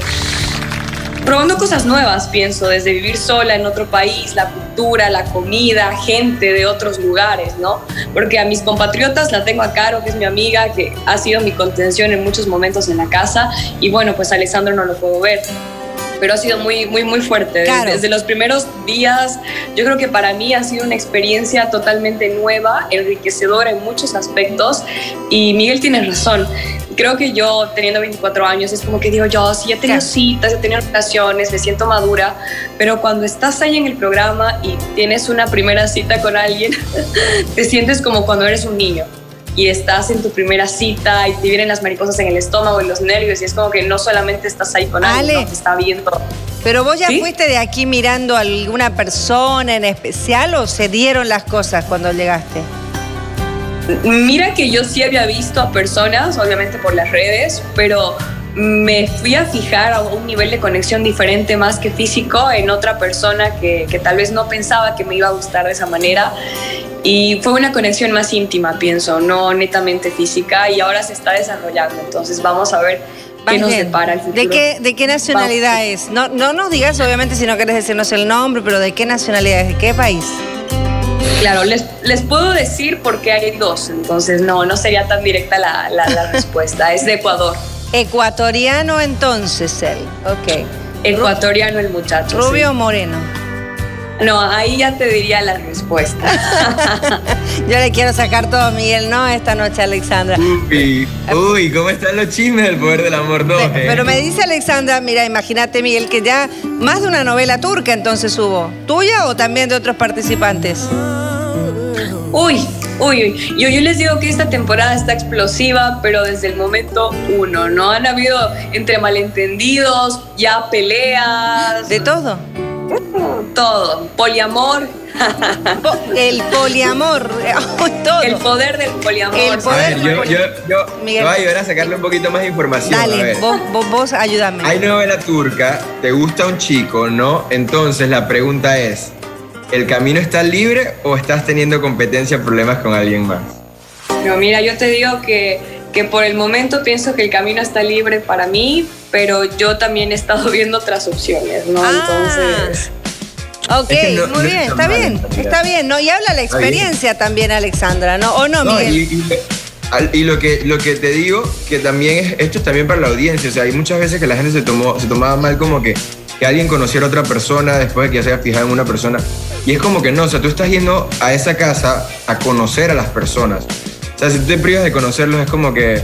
[1.24, 6.52] probando cosas nuevas, pienso, desde vivir sola en otro país, la cultura, la comida, gente
[6.52, 7.80] de otros lugares, ¿no?
[8.12, 11.40] Porque a mis compatriotas la tengo a Caro, que es mi amiga, que ha sido
[11.40, 15.20] mi contención en muchos momentos en la casa, y bueno, pues Alessandro no lo puedo
[15.20, 15.40] ver
[16.22, 17.64] pero ha sido muy, muy, muy fuerte.
[17.84, 19.40] Desde los primeros días,
[19.74, 24.84] yo creo que para mí ha sido una experiencia totalmente nueva, enriquecedora en muchos aspectos.
[25.30, 26.46] Y Miguel tiene razón.
[26.94, 30.52] Creo que yo, teniendo 24 años, es como que digo yo, sí, he tenido citas,
[30.52, 32.36] he tenido relaciones, me siento madura,
[32.78, 36.70] pero cuando estás ahí en el programa y tienes una primera cita con alguien,
[37.56, 39.06] te sientes como cuando eres un niño
[39.54, 42.86] y estás en tu primera cita y te vienen las mariposas en el estómago y
[42.86, 46.10] los nervios y es como que no solamente estás ahí con alguien, te está viendo.
[46.64, 51.28] Pero vos ya fuiste de aquí mirando a alguna persona en especial o se dieron
[51.28, 52.60] las cosas cuando llegaste?
[54.04, 58.16] Mira que yo sí había visto a personas, obviamente por las redes, pero
[58.54, 62.98] me fui a fijar a un nivel de conexión diferente más que físico en otra
[62.98, 66.32] persona que, que tal vez no pensaba que me iba a gustar de esa manera
[67.02, 72.00] y fue una conexión más íntima, pienso, no netamente física, y ahora se está desarrollando.
[72.00, 73.02] Entonces vamos a ver
[73.46, 74.40] qué nos depara el futuro.
[74.40, 76.10] ¿De qué, de qué nacionalidad es?
[76.10, 79.60] No, no nos digas, obviamente, si no quieres decirnos el nombre, pero ¿de qué nacionalidad
[79.62, 79.68] es?
[79.68, 80.24] ¿De qué país?
[81.40, 85.90] Claro, les, les puedo decir porque hay dos, entonces no, no sería tan directa la,
[85.90, 86.94] la, respuesta.
[86.94, 87.56] Es de Ecuador.
[87.92, 90.66] Ecuatoriano entonces él, ok.
[91.02, 92.40] Ecuatoriano el muchacho.
[92.40, 93.41] ¿Rubio moreno?
[94.20, 97.20] No, ahí ya te diría la respuesta.
[97.68, 99.26] Yo le quiero sacar todo a Miguel, ¿no?
[99.26, 100.36] Esta noche, Alexandra.
[100.38, 103.62] Uy, uy, ¿cómo están los chismes del poder del amor 2?
[103.72, 108.38] Pero, me dice Alexandra, mira, imagínate, Miguel, que ya más de una novela turca entonces
[108.38, 108.70] hubo.
[108.86, 110.88] ¿Tuya o también de otros participantes?
[112.30, 112.60] Uy,
[113.00, 117.68] uy, Yo, yo les digo que esta temporada está explosiva, pero desde el momento uno,
[117.68, 117.90] ¿no?
[117.90, 118.38] Han habido
[118.72, 121.88] entre malentendidos, ya peleas.
[121.88, 122.38] De todo
[123.54, 124.06] todo.
[124.16, 124.88] Poliamor.
[126.16, 127.28] El poliamor.
[128.04, 128.22] Todo.
[128.22, 129.38] El poder del poliamor.
[129.38, 132.92] El poder yo, yo, yo voy a ayudar a sacarle un poquito más de información.
[132.92, 134.64] Dale, Vos, vos, vos ayúdame.
[134.66, 137.46] Hay novela turca, te gusta un chico, ¿no?
[137.50, 139.12] Entonces la pregunta es,
[139.70, 143.42] ¿el camino está libre o estás teniendo competencia, problemas con alguien más?
[144.24, 145.60] No, mira, yo te digo que,
[145.92, 150.10] que por el momento pienso que el camino está libre para mí, pero yo también
[150.10, 151.80] he estado viendo otras opciones, ¿no?
[151.84, 152.26] Ah.
[152.34, 152.90] Entonces...
[153.70, 153.92] Ok,
[154.34, 155.98] muy bien, está bien, está bien, ¿no?
[156.00, 158.34] Y habla la experiencia también, Alexandra, ¿no?
[158.34, 159.08] ¿O no, Miguel?
[160.12, 163.08] Y, lo, que, lo que te digo, que también es, esto es también para la
[163.08, 165.80] audiencia, o sea, hay muchas veces que la gente se, tomó, se tomaba mal como
[165.80, 165.94] que,
[166.38, 168.84] que alguien conociera a otra persona después de que ya se haya fijado en una
[168.84, 169.18] persona.
[169.64, 172.90] Y es como que no, o sea, tú estás yendo a esa casa a conocer
[172.90, 173.64] a las personas.
[174.16, 176.02] O sea, si tú te privas de conocerlos es como que,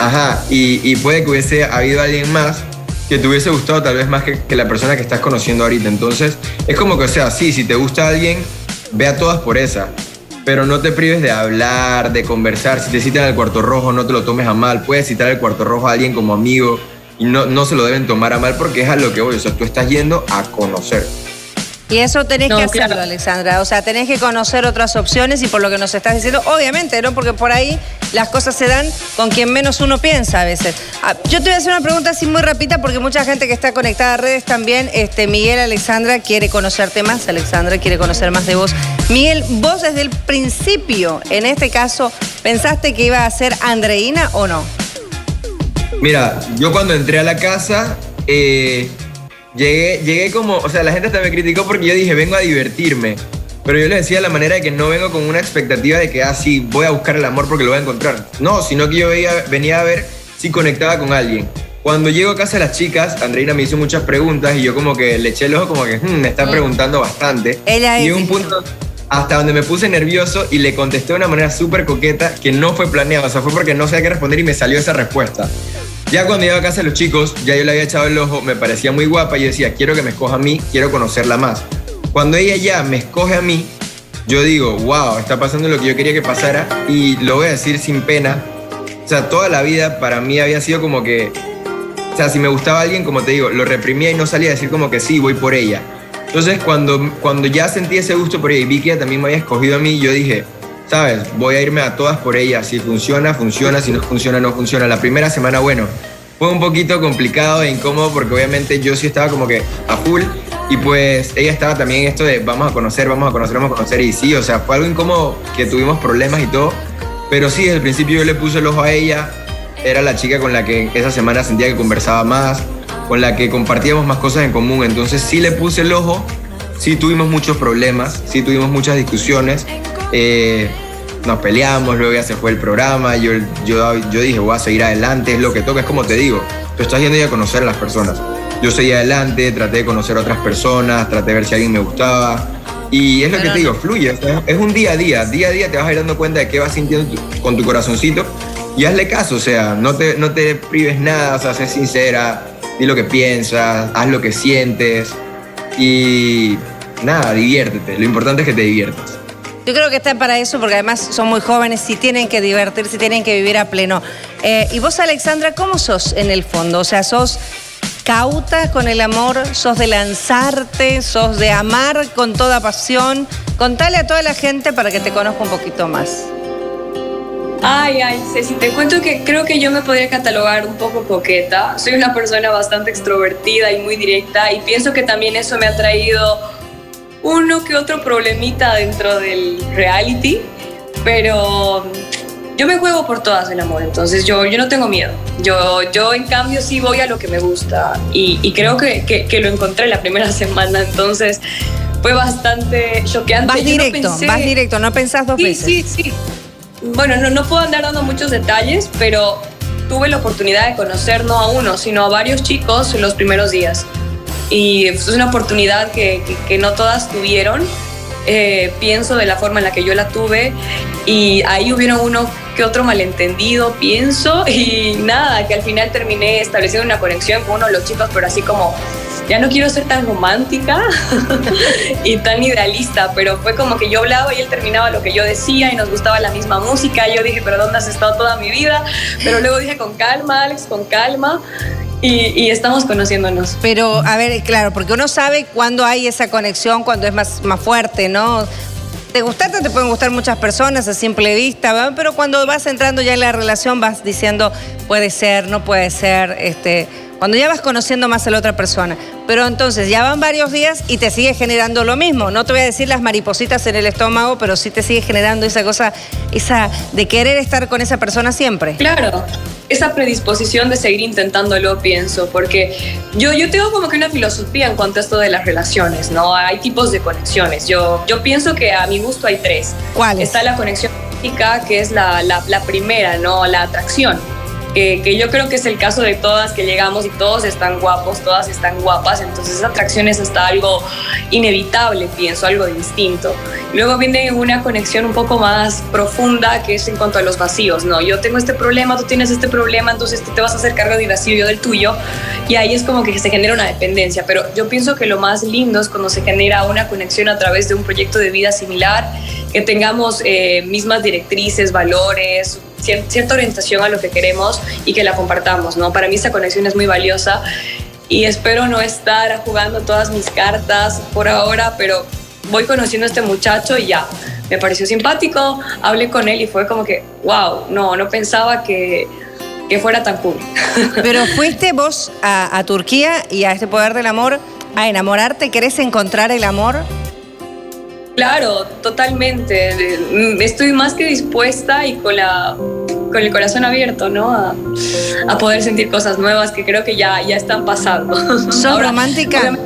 [0.00, 2.64] ajá, y, puede que hubiese habido alguien más
[3.08, 5.88] que te hubiese gustado tal vez más que, la persona que estás conociendo ahorita.
[5.88, 6.36] Entonces,
[6.66, 8.38] es como que, o sea, sí, si te gusta alguien,
[8.92, 9.88] ve a todas por esa.
[10.44, 12.80] Pero no te prives de hablar, de conversar.
[12.80, 14.84] Si te citan al cuarto rojo, no te lo tomes a mal.
[14.84, 16.78] Puedes citar al cuarto rojo a alguien como amigo
[17.18, 19.36] y no, no se lo deben tomar a mal porque es a lo que voy,
[19.36, 21.06] o sea, tú estás yendo a conocer.
[21.90, 23.60] Y eso tenés que hacerlo, Alexandra.
[23.60, 27.02] O sea, tenés que conocer otras opciones y por lo que nos estás diciendo, obviamente,
[27.02, 27.12] ¿no?
[27.12, 27.78] Porque por ahí
[28.12, 30.76] las cosas se dan con quien menos uno piensa a veces.
[31.02, 33.52] Ah, yo te voy a hacer una pregunta así muy rápida porque mucha gente que
[33.52, 37.26] está conectada a redes también, este, Miguel, Alexandra, quiere conocerte más.
[37.28, 38.72] Alexandra quiere conocer más de vos.
[39.08, 42.12] Miguel, vos desde el principio, en este caso,
[42.44, 44.62] ¿pensaste que iba a ser Andreina o no?
[46.00, 48.88] Mira, yo cuando entré a la casa, eh,
[49.54, 52.40] Llegué, llegué como, o sea, la gente hasta me criticó porque yo dije, vengo a
[52.40, 53.16] divertirme.
[53.64, 56.10] Pero yo les decía de la manera de que no vengo con una expectativa de
[56.10, 58.26] que, ah, sí, voy a buscar el amor porque lo voy a encontrar.
[58.38, 59.08] No, sino que yo
[59.50, 60.06] venía a ver
[60.38, 61.48] si conectaba con alguien.
[61.82, 64.94] Cuando llego a casa de las chicas, Andreina me hizo muchas preguntas y yo como
[64.94, 66.50] que le eché el ojo como que hmm, me está mm.
[66.50, 67.58] preguntando bastante.
[67.64, 68.62] Ella y un punto
[69.10, 72.74] hasta donde me puse nervioso y le contesté de una manera súper coqueta que no
[72.74, 75.50] fue planeado, o sea, fue porque no sabía qué responder y me salió esa respuesta.
[76.10, 78.42] Ya cuando iba a casa de los chicos, ya yo le había echado el ojo,
[78.42, 81.36] me parecía muy guapa y yo decía, quiero que me escoja a mí, quiero conocerla
[81.36, 81.62] más.
[82.12, 83.64] Cuando ella ya me escoge a mí,
[84.26, 87.50] yo digo, wow, está pasando lo que yo quería que pasara y lo voy a
[87.50, 88.44] decir sin pena.
[89.04, 91.30] O sea, toda la vida para mí había sido como que,
[92.12, 94.54] o sea, si me gustaba alguien, como te digo, lo reprimía y no salía a
[94.54, 95.80] decir como que sí, voy por ella.
[96.26, 99.28] Entonces, cuando, cuando ya sentí ese gusto por ella y vi que ella también me
[99.28, 100.44] había escogido a mí, yo dije,
[100.90, 101.20] ¿sabes?
[101.38, 102.64] Voy a irme a todas por ella.
[102.64, 103.80] Si funciona, funciona.
[103.80, 104.88] Si no funciona, no funciona.
[104.88, 105.86] La primera semana, bueno,
[106.38, 110.22] fue un poquito complicado e incómodo porque obviamente yo sí estaba como que a full
[110.68, 113.72] y pues ella estaba también en esto de vamos a conocer, vamos a conocer, vamos
[113.72, 116.72] a conocer y sí, o sea, fue algo incómodo que tuvimos problemas y todo,
[117.28, 119.30] pero sí, desde el principio yo le puse el ojo a ella,
[119.84, 122.62] era la chica con la que esa semana sentía que conversaba más,
[123.08, 126.24] con la que compartíamos más cosas en común, entonces sí le puse el ojo,
[126.78, 129.66] sí tuvimos muchos problemas, sí tuvimos muchas discusiones,
[130.12, 130.68] eh,
[131.26, 133.32] nos peleamos, luego ya se fue el programa, yo,
[133.64, 136.42] yo, yo dije, voy a seguir adelante, es lo que toca, es como te digo,
[136.76, 138.20] tú estás yendo a conocer a las personas.
[138.62, 141.78] Yo seguí adelante, traté de conocer a otras personas, traté de ver si alguien me
[141.78, 142.46] gustaba.
[142.90, 145.70] Y es lo que te digo, fluye, es un día a día, día a día
[145.70, 148.26] te vas a ir dando cuenta de qué vas sintiendo con tu corazoncito
[148.76, 152.46] y hazle caso, o sea, no te, no te prives nada, o sea, sé sincera,
[152.78, 155.14] di lo que piensas, haz lo que sientes
[155.78, 156.58] y
[157.04, 159.19] nada, diviértete, lo importante es que te diviertas.
[159.66, 162.98] Yo creo que están para eso porque además son muy jóvenes y tienen que divertirse,
[162.98, 164.02] tienen que vivir a pleno.
[164.42, 166.80] Eh, y vos, Alexandra, ¿cómo sos en el fondo?
[166.80, 167.38] O sea, sos
[168.04, 173.28] cauta con el amor, sos de lanzarte, sos de amar con toda pasión.
[173.58, 176.24] Contale a toda la gente para que te conozca un poquito más.
[177.62, 181.78] Ay, ay, Ceci, te cuento que creo que yo me podría catalogar un poco coqueta.
[181.78, 185.76] Soy una persona bastante extrovertida y muy directa y pienso que también eso me ha
[185.76, 186.40] traído
[187.22, 190.40] uno que otro problemita dentro del reality,
[191.04, 191.84] pero
[192.56, 195.12] yo me juego por todas el amor, entonces yo, yo no tengo miedo.
[195.42, 199.40] Yo, yo en cambio sí voy a lo que me gusta y, creo que, que,
[199.40, 201.40] lo encontré la primera semana, entonces
[202.02, 203.54] fue bastante choqueante.
[203.54, 205.64] Vas directo, vas directo, no pensás dos veces.
[205.64, 206.12] Sí, sí, sí.
[206.94, 209.40] Bueno, no, no puedo andar dando muchos detalles, pero
[209.88, 213.50] tuve la oportunidad de conocer no a uno, sino a varios chicos en los primeros
[213.50, 213.84] días
[214.50, 217.66] y es una oportunidad que, que, no todas tuvieron.
[218.26, 220.52] Eh, pienso de la forma en la que yo la tuve
[221.06, 226.84] y ahí hubieron uno que otro malentendido, pienso, y nada, que al final terminé estableciendo
[226.84, 228.74] una conexión con uno de los chicos, pero así como,
[229.28, 230.82] ya no quiero ser tan romántica
[232.04, 235.24] y tan idealista, pero fue como que yo hablaba y él terminaba lo que yo
[235.24, 238.50] decía y nos gustaba la misma música, yo dije, pero ¿dónde has estado toda mi
[238.50, 238.84] vida?
[239.22, 241.40] Pero luego dije, con calma, Alex, con calma,
[242.02, 243.56] y, estamos conociéndonos.
[243.60, 247.60] Pero, a ver, claro, porque uno sabe cuándo hay esa conexión, cuando es más, más
[247.60, 248.46] fuerte, ¿no?
[249.12, 253.14] Te gustaste, te pueden gustar muchas personas a simple vista, pero cuando vas entrando ya
[253.14, 254.52] en la relación vas diciendo,
[254.86, 256.86] puede ser, no puede ser, este,
[257.20, 258.96] cuando ya vas conociendo más a la otra persona.
[259.26, 262.30] Pero entonces ya van varios días y te sigue generando lo mismo.
[262.30, 265.44] No te voy a decir las maripositas en el estómago, pero sí te sigue generando
[265.44, 265.92] esa cosa,
[266.32, 268.74] esa de querer estar con esa persona siempre.
[268.76, 269.22] Claro,
[269.68, 272.74] esa predisposición de seguir intentándolo, pienso, porque
[273.18, 276.34] yo, yo tengo como que una filosofía en cuanto a esto de las relaciones, ¿no?
[276.34, 277.68] Hay tipos de conexiones.
[277.68, 279.74] Yo, yo pienso que a mi gusto hay tres.
[279.92, 280.22] ¿Cuál?
[280.22, 283.46] Está la conexión física, que es la, la, la primera, ¿no?
[283.46, 284.18] La atracción
[284.72, 288.20] que, yo creo que es el caso de todas que llegamos y todos están guapos,
[288.20, 290.82] todas están guapas, entonces esa atracción es hasta algo
[291.30, 293.34] inevitable, pienso, algo distinto.
[293.72, 297.84] Luego viene una conexión un poco más profunda que es en cuanto a los vacíos,
[297.84, 298.00] ¿no?
[298.00, 300.96] Yo tengo este problema, tú tienes este problema, entonces tú te vas a hacer cargo
[300.96, 301.94] de vacío, yo del tuyo,
[302.48, 305.42] y ahí es como que se genera una dependencia, pero yo pienso que lo más
[305.42, 309.12] lindo es cuando se genera una conexión a través de un proyecto de vida similar,
[309.52, 315.14] que tengamos eh, mismas directrices, valores, cierta orientación a lo que queremos y que la
[315.14, 315.92] compartamos, ¿no?
[315.92, 317.42] Para mí esta conexión es muy valiosa
[318.08, 322.04] y espero no estar jugando todas mis cartas por ahora, pero
[322.50, 324.06] voy conociendo a este muchacho y ya,
[324.48, 329.06] me pareció simpático, hablé con él y fue como que, wow, no, no pensaba que,
[329.68, 330.36] que fuera tan cool.
[330.96, 334.40] Pero fuiste vos a, a Turquía y a este poder del amor
[334.74, 336.84] a enamorarte, ¿querés encontrar el amor?
[338.16, 339.70] Claro, totalmente.
[340.44, 342.56] Estoy más que dispuesta y con la
[343.10, 344.30] con el corazón abierto, ¿no?
[344.30, 344.54] A,
[345.38, 348.14] poder sentir cosas nuevas que creo que ya, ya están pasando.
[348.52, 349.56] ¿Sos romántica?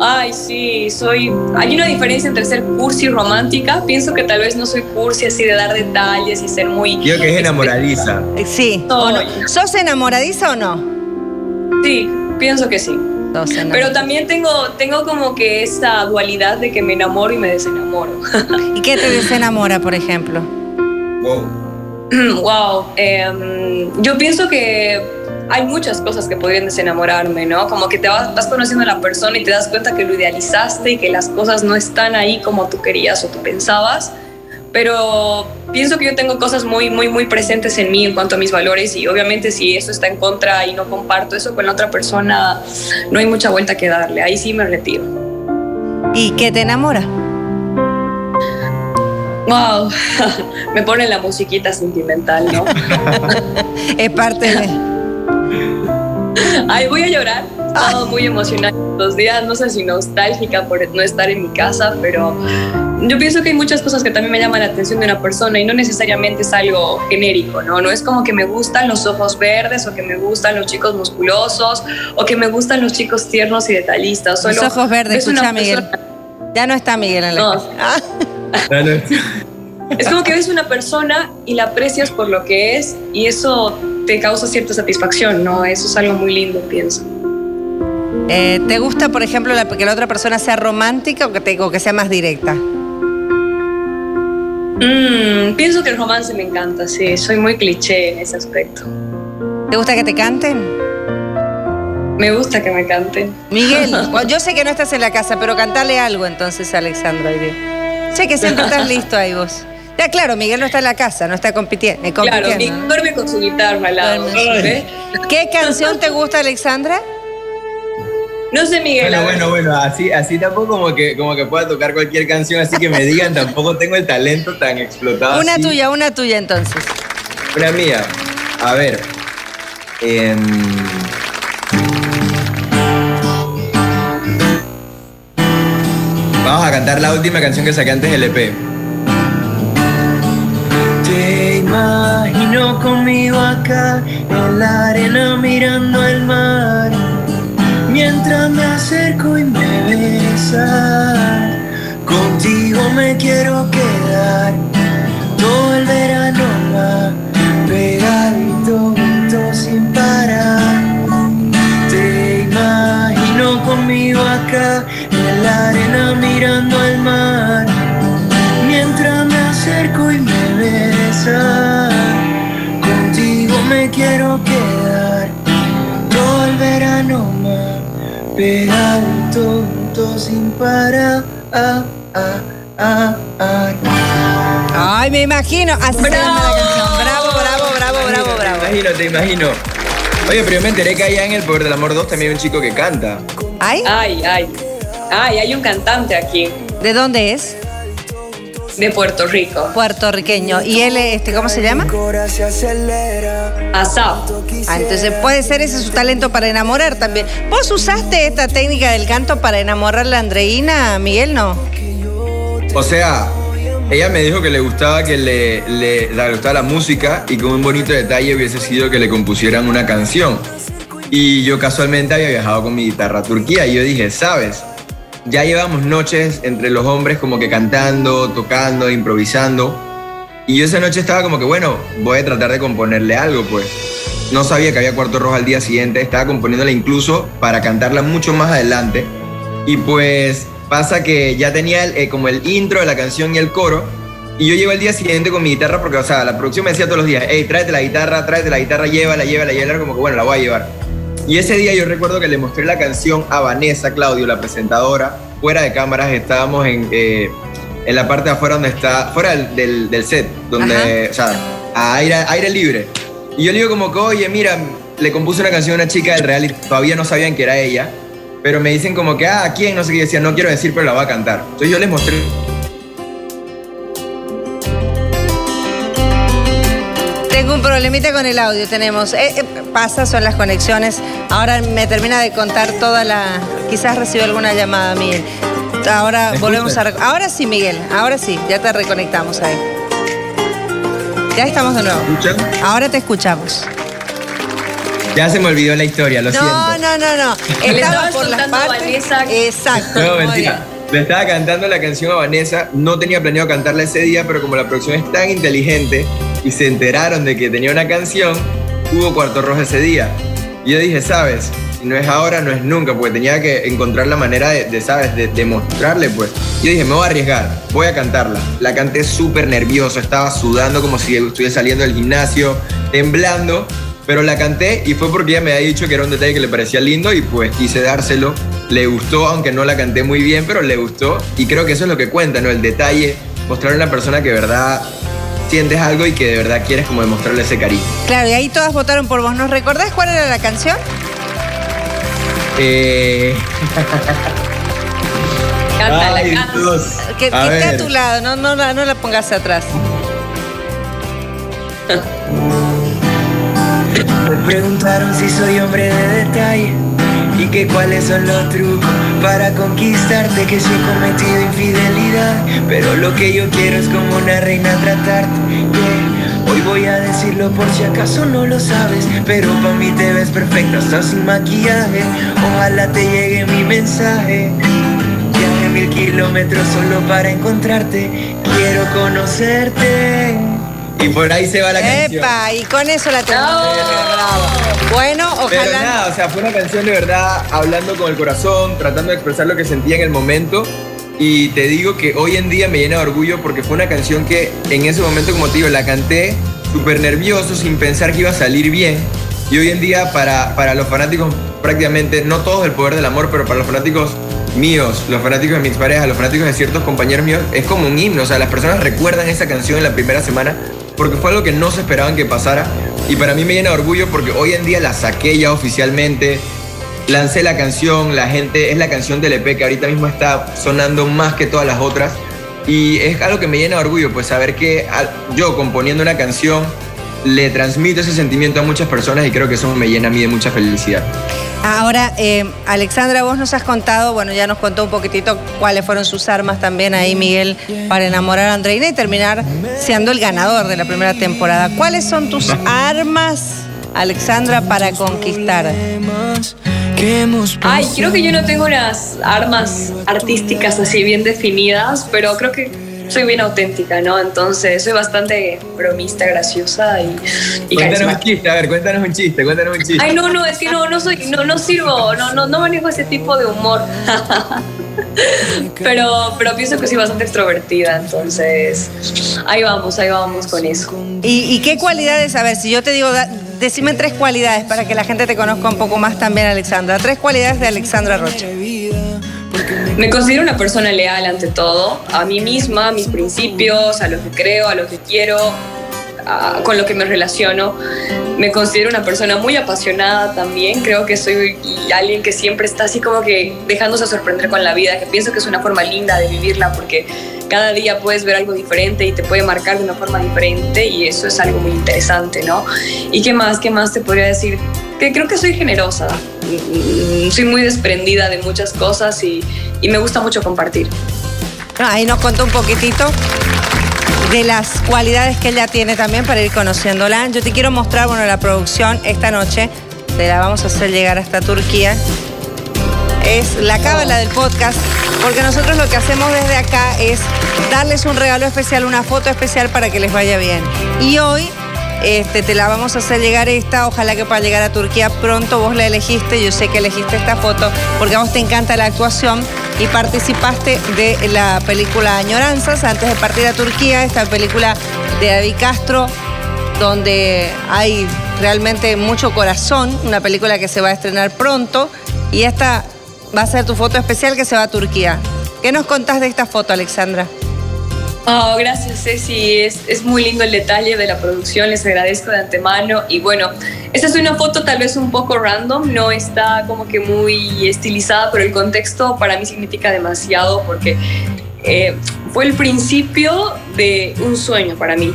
[0.00, 1.30] Ay, sí, soy.
[1.56, 3.84] Hay una diferencia entre ser cursi y romántica.
[3.86, 6.98] Pienso que tal vez no soy cursi así de dar detalles y ser muy.
[7.04, 8.22] Yo que es enamoradiza.
[8.46, 8.84] Sí.
[9.46, 10.82] ¿Sos enamoradiza o no?
[11.84, 12.08] Sí,
[12.38, 12.98] pienso que sí.
[13.70, 18.20] Pero también tengo, tengo como que esa dualidad de que me enamoro y me desenamoro.
[18.74, 20.40] ¿Y qué te desenamora, por ejemplo?
[21.22, 21.46] Wow.
[22.42, 22.86] wow.
[22.96, 25.00] Em, yo pienso que
[25.48, 27.68] hay muchas cosas que podrían desenamorarme, ¿no?
[27.68, 30.14] Como que te vas, vas, conociendo a la persona y te das cuenta que lo
[30.14, 34.12] idealizaste y que las cosas no están ahí como tú querías o tú pensabas
[34.72, 38.38] pero pienso que yo tengo cosas muy, muy, muy presentes en mí en cuanto a
[38.38, 41.72] mis valores y obviamente si eso está en contra y no comparto eso con la
[41.72, 42.60] otra persona,
[43.10, 45.04] no hay mucha vuelta que darle, ahí sí me retiro.
[46.14, 47.02] ¿Y qué te enamora?
[49.46, 49.90] Wow,
[50.74, 52.64] me pone la musiquita sentimental, ¿no?
[53.98, 54.68] es parte de...
[56.68, 57.59] Ay, voy a llorar.
[57.74, 61.94] Estaba muy emocionada los días, no sé si nostálgica por no estar en mi casa,
[62.02, 62.36] pero
[63.00, 65.58] yo pienso que hay muchas cosas que también me llaman la atención de una persona
[65.58, 67.80] y no necesariamente es algo genérico, ¿no?
[67.80, 70.94] No es como que me gustan los ojos verdes o que me gustan los chicos
[70.94, 71.82] musculosos
[72.16, 74.44] o que me gustan los chicos tiernos y detallistas.
[74.44, 75.86] los ojos verdes, escucha Miguel.
[76.54, 77.52] Ya no está Miguel en la no.
[77.52, 78.02] casa.
[79.98, 83.78] Es como que ves una persona y la aprecias por lo que es y eso
[84.06, 85.64] te causa cierta satisfacción, ¿no?
[85.64, 87.02] Eso es algo muy lindo, pienso.
[88.28, 91.70] Eh, ¿Te gusta, por ejemplo, que la otra persona sea romántica o que, te, o
[91.70, 92.54] que sea más directa?
[94.80, 98.84] Mm, pienso que el romance me encanta, sí, soy muy cliché en ese aspecto.
[99.70, 100.58] ¿Te gusta que te canten?
[102.18, 103.34] Me gusta que me canten.
[103.50, 103.94] Miguel,
[104.26, 107.30] yo sé que no estás en la casa, pero cantale algo entonces a Alexandra.
[108.14, 109.64] Sé que siempre estás listo ahí vos.
[109.98, 112.08] Ya, claro, Miguel no está en la casa, no está compitiendo.
[112.08, 114.26] Eh, claro, Miguel duerme con su guitarra al lado.
[115.28, 117.00] ¿Qué canción te gusta, Alexandra?
[118.52, 119.10] No sé, Miguel.
[119.10, 122.76] Bueno, bueno, bueno, así, así tampoco como que, como que pueda tocar cualquier canción, así
[122.78, 125.40] que me digan, tampoco tengo el talento tan explotado.
[125.40, 126.84] Una tuya, una tuya entonces.
[127.56, 128.04] Una mía.
[128.62, 129.00] A ver.
[130.00, 130.38] Em,
[136.44, 138.52] vamos a cantar la última canción que saqué antes del EP.
[141.04, 147.09] Te imagino conmigo acá en la arena mirando el mar
[148.00, 151.18] mientras me acerco y me besas.
[152.06, 154.54] Contigo me quiero quedar
[155.38, 157.12] todo el verano va
[157.68, 160.80] pegadito juntos sin parar.
[161.90, 167.66] Te imagino conmigo acá en la arena mirando al mar,
[168.66, 171.92] mientras me acerco y me besas.
[172.88, 174.49] Contigo me quiero quedar
[178.40, 181.22] pegado tonto sin parar.
[181.52, 183.72] Ah, ah, ah,
[184.72, 185.74] Ay, me imagino.
[185.74, 186.08] Así bravo.
[186.08, 186.88] la canción.
[186.96, 188.60] Bravo, bravo, bravo, bravo, bravo.
[188.60, 189.48] Te imagino, te imagino.
[190.30, 192.34] Oye, pero yo me enteré que allá en El Poder del Amor 2 también hay
[192.36, 193.18] un chico que canta.
[193.58, 193.82] ¿Ay?
[193.86, 194.48] Ay, ay.
[195.10, 196.48] Ay, hay un cantante aquí.
[196.82, 197.58] ¿De dónde es?
[198.76, 199.70] De Puerto Rico.
[199.74, 200.62] Puertorriqueño.
[200.62, 201.86] ¿Y él, este, cómo se llama?
[203.72, 204.30] Asaf.
[204.68, 207.26] Ah, entonces puede ser ese su talento para enamorar también.
[207.48, 211.56] ¿Vos usaste esta técnica del canto para enamorar a la Andreina, Miguel, no?
[212.74, 213.28] O sea,
[213.90, 217.62] ella me dijo que le gustaba que le, le, gustaba la música y con un
[217.62, 220.38] bonito detalle hubiese sido que le compusieran una canción.
[221.10, 224.62] Y yo casualmente había viajado con mi guitarra a Turquía y yo dije, ¿sabes?
[225.26, 229.78] Ya llevamos noches entre los hombres como que cantando, tocando, improvisando.
[230.46, 233.66] Y yo esa noche estaba como que, bueno, voy a tratar de componerle algo, pues.
[234.32, 238.32] No sabía que había cuarto rojo al día siguiente, estaba componiéndola incluso para cantarla mucho
[238.32, 239.04] más adelante.
[239.66, 243.38] Y pues pasa que ya tenía el, eh, como el intro de la canción y
[243.38, 243.84] el coro.
[244.38, 246.70] Y yo llego el día siguiente con mi guitarra porque, o sea, la producción me
[246.70, 249.94] decía todos los días, hey, tráete la guitarra, tráete la guitarra, llévala, llévala, llévala, como
[249.94, 250.89] que bueno, la voy a llevar.
[251.30, 255.16] Y ese día yo recuerdo que le mostré la canción a Vanessa Claudio, la presentadora,
[255.40, 257.30] fuera de cámaras, estábamos en, eh,
[257.86, 261.32] en la parte de afuera donde está, fuera del, del, set, donde, o sea,
[261.72, 262.88] a aire, aire libre.
[263.38, 264.58] Y yo le digo como que, oye, mira,
[264.98, 267.88] le compuse una canción a una chica del reality, todavía no sabían que era ella,
[268.42, 269.76] pero me dicen como que, ah, ¿quién?
[269.76, 271.44] No sé qué, decía, no quiero decir, pero la voy a cantar.
[271.44, 272.16] Entonces yo les mostré
[277.50, 279.14] Tengo un problemita con el audio, tenemos.
[279.14, 280.98] Eh, eh, pasa, son las conexiones.
[281.30, 283.40] Ahora me termina de contar toda la.
[283.70, 285.24] Quizás recibo alguna llamada, Miguel.
[285.90, 286.82] Ahora volvemos a.
[287.00, 287.78] Ahora sí, Miguel.
[287.92, 289.56] Ahora sí, ya te reconectamos ahí.
[291.36, 292.00] Ya estamos de nuevo.
[292.00, 292.36] ¿Escuchan?
[292.62, 293.64] Ahora te escuchamos.
[295.16, 296.88] Ya se me olvidó la historia, lo No, siento.
[296.88, 297.36] no, no, no.
[297.66, 299.04] Le Estaba por las partes.
[299.30, 300.00] Exacto.
[300.00, 300.64] No, mentira.
[300.92, 302.68] Le estaba cantando la canción a Vanessa.
[302.72, 306.04] No tenía planeado cantarla ese día, pero como la producción es tan inteligente
[306.44, 308.36] y se enteraron de que tenía una canción,
[308.92, 310.10] hubo cuarto rojo ese día.
[310.64, 311.50] Y yo dije, ¿sabes?
[311.80, 314.80] Si no es ahora, no es nunca, porque tenía que encontrar la manera de, de,
[314.80, 315.14] ¿sabes?
[315.16, 316.30] De, de mostrarle, pues.
[316.62, 318.38] Yo dije, me voy a arriesgar, voy a cantarla.
[318.60, 322.56] La canté súper nervioso, estaba sudando como si estuviera saliendo del gimnasio,
[322.92, 323.66] temblando.
[324.06, 326.40] Pero la canté y fue porque ella me había dicho que era un detalle que
[326.40, 328.34] le parecía lindo y pues quise dárselo.
[328.68, 331.18] Le gustó, aunque no la canté muy bien, pero le gustó.
[331.36, 332.50] Y creo que eso es lo que cuenta, ¿no?
[332.50, 333.14] El detalle,
[333.48, 334.82] mostrar a una persona que verdad
[335.50, 337.82] sientes algo y que de verdad quieres como demostrarle ese cariño.
[338.06, 339.34] Claro, y ahí todas votaron por vos.
[339.34, 340.76] ¿Nos recordás cuál era la canción?
[342.58, 343.34] Eh,
[345.78, 346.58] Cántala, ay, cántala.
[346.60, 346.82] Dios.
[347.18, 349.64] Que, que A esté a tu lado, no, no, la- no la pongas atrás.
[354.28, 356.74] Me preguntaron si soy hombre de detalle
[357.40, 358.90] y que cuáles son los trucos
[359.22, 362.34] para conquistarte, que si he cometido infidelidad,
[362.68, 365.40] pero lo que yo quiero es como una reina tratarte.
[365.72, 366.20] yeah.
[366.50, 370.30] Hoy voy a decirlo por si acaso no lo sabes, pero para mí te ves
[370.30, 372.02] perfecta hasta sin maquillaje.
[372.54, 374.50] Ojalá te llegue mi mensaje.
[375.32, 380.49] Viaje mil kilómetros solo para encontrarte, quiero conocerte.
[381.00, 382.22] Y por ahí se va la canción.
[382.22, 383.50] Epa, y con eso la tenemos.
[383.50, 384.44] ¡Bravo!
[384.92, 385.82] Bueno, Pero ojalá.
[385.82, 389.46] nada, o sea, fue una canción de verdad hablando con el corazón, tratando de expresar
[389.46, 390.62] lo que sentía en el momento.
[391.18, 394.24] Y te digo que hoy en día me llena de orgullo porque fue una canción
[394.24, 396.34] que en ese momento, como te digo, la canté
[396.72, 398.98] súper nervioso, sin pensar que iba a salir bien.
[399.50, 403.28] Y hoy en día para, para los fanáticos prácticamente, no todos del poder del amor,
[403.30, 404.12] pero para los fanáticos
[404.56, 407.98] míos, los fanáticos de mis parejas, los fanáticos de ciertos compañeros míos, es como un
[407.98, 408.22] himno.
[408.22, 410.56] O sea, las personas recuerdan esa canción en la primera semana
[411.00, 412.66] porque fue algo que no se esperaban que pasara.
[413.08, 416.38] Y para mí me llena de orgullo porque hoy en día la saqué ya oficialmente.
[417.08, 421.06] Lancé la canción, la gente, es la canción del EP que ahorita mismo está sonando
[421.06, 422.12] más que todas las otras.
[422.66, 424.88] Y es algo que me llena de orgullo, pues saber que
[425.34, 426.66] yo componiendo una canción
[427.24, 430.20] le transmito ese sentimiento a muchas personas y creo que eso me llena a mí
[430.20, 431.02] de mucha felicidad.
[431.62, 436.06] Ahora, eh, Alexandra, vos nos has contado, bueno, ya nos contó un poquitito cuáles fueron
[436.06, 437.56] sus armas también ahí, Miguel,
[437.88, 439.44] para enamorar a Andreina y terminar
[439.78, 441.68] siendo el ganador de la primera temporada.
[441.76, 443.64] ¿Cuáles son tus armas,
[443.94, 445.70] Alexandra, para conquistar?
[447.62, 452.89] Ay, creo que yo no tengo unas armas artísticas así bien definidas, pero creo que
[453.10, 454.18] soy bien auténtica, ¿no?
[454.18, 457.16] Entonces soy bastante bromista, graciosa y,
[457.68, 460.02] y Cuéntanos un chiste, a ver, cuéntanos un chiste, cuéntanos un chiste.
[460.02, 462.88] Ay, no, no, es que no, no soy, no, no sirvo, no, no, no manejo
[462.88, 463.80] ese tipo de humor.
[465.82, 468.90] pero, pero pienso que soy bastante extrovertida, entonces
[469.46, 470.92] ahí vamos, ahí vamos con eso.
[471.22, 472.34] ¿Y, y qué cualidades?
[472.36, 475.36] A ver, si yo te digo, da- decime tres cualidades para que la gente te
[475.36, 476.98] conozca un poco más también, Alexandra.
[476.98, 478.46] Tres cualidades de Alexandra Rocha.
[480.00, 484.16] Me considero una persona leal ante todo, a mí misma, a mis principios, a lo
[484.22, 485.36] que creo, a lo que quiero,
[486.24, 487.74] a- con lo que me relaciono.
[488.38, 491.54] Me considero una persona muy apasionada también, creo que soy
[491.94, 495.38] alguien que siempre está así como que dejándose sorprender con la vida, que pienso que
[495.38, 497.04] es una forma linda de vivirla porque
[497.50, 501.08] cada día puedes ver algo diferente y te puede marcar de una forma diferente y
[501.08, 502.64] eso es algo muy interesante, ¿no?
[503.12, 503.58] ¿Y qué más?
[503.58, 504.58] ¿Qué más te podría decir?
[504.98, 506.08] Que creo que soy generosa,
[507.30, 509.42] soy muy desprendida de muchas cosas y,
[509.80, 510.88] y me gusta mucho compartir.
[511.78, 513.10] No, ahí nos contó un poquitito
[514.30, 517.28] de las cualidades que ella tiene también para ir conociéndola.
[517.28, 519.68] Yo te quiero mostrar, bueno, la producción esta noche,
[520.16, 521.96] te la vamos a hacer llegar hasta Turquía.
[523.26, 524.78] Es la cábala del podcast,
[525.22, 527.20] porque nosotros lo que hacemos desde acá es
[527.70, 530.62] darles un regalo especial, una foto especial para que les vaya bien.
[531.00, 531.48] Y hoy
[532.02, 535.60] este, te la vamos a hacer llegar esta, ojalá que pueda llegar a Turquía pronto,
[535.60, 538.86] vos la elegiste, yo sé que elegiste esta foto porque a vos te encanta la
[538.86, 539.40] actuación
[539.78, 544.74] y participaste de la película Añoranzas antes de partir a Turquía, esta película
[545.20, 546.06] de David Castro,
[546.78, 548.06] donde hay
[548.40, 551.90] realmente mucho corazón, una película que se va a estrenar pronto
[552.32, 552.84] y esta
[553.36, 555.18] va a ser tu foto especial que se va a Turquía.
[555.62, 557.26] ¿Qué nos contás de esta foto, Alexandra?
[558.26, 562.38] Oh, gracias Ceci, es, es, muy lindo el detalle de la producción, les agradezco de
[562.38, 563.02] antemano.
[563.08, 563.50] Y bueno,
[563.92, 568.30] esta es una foto tal vez un poco random, no está como que muy estilizada,
[568.30, 570.96] pero el contexto para mí significa demasiado porque
[571.64, 571.96] eh,
[572.32, 575.12] fue el principio de un sueño para mí.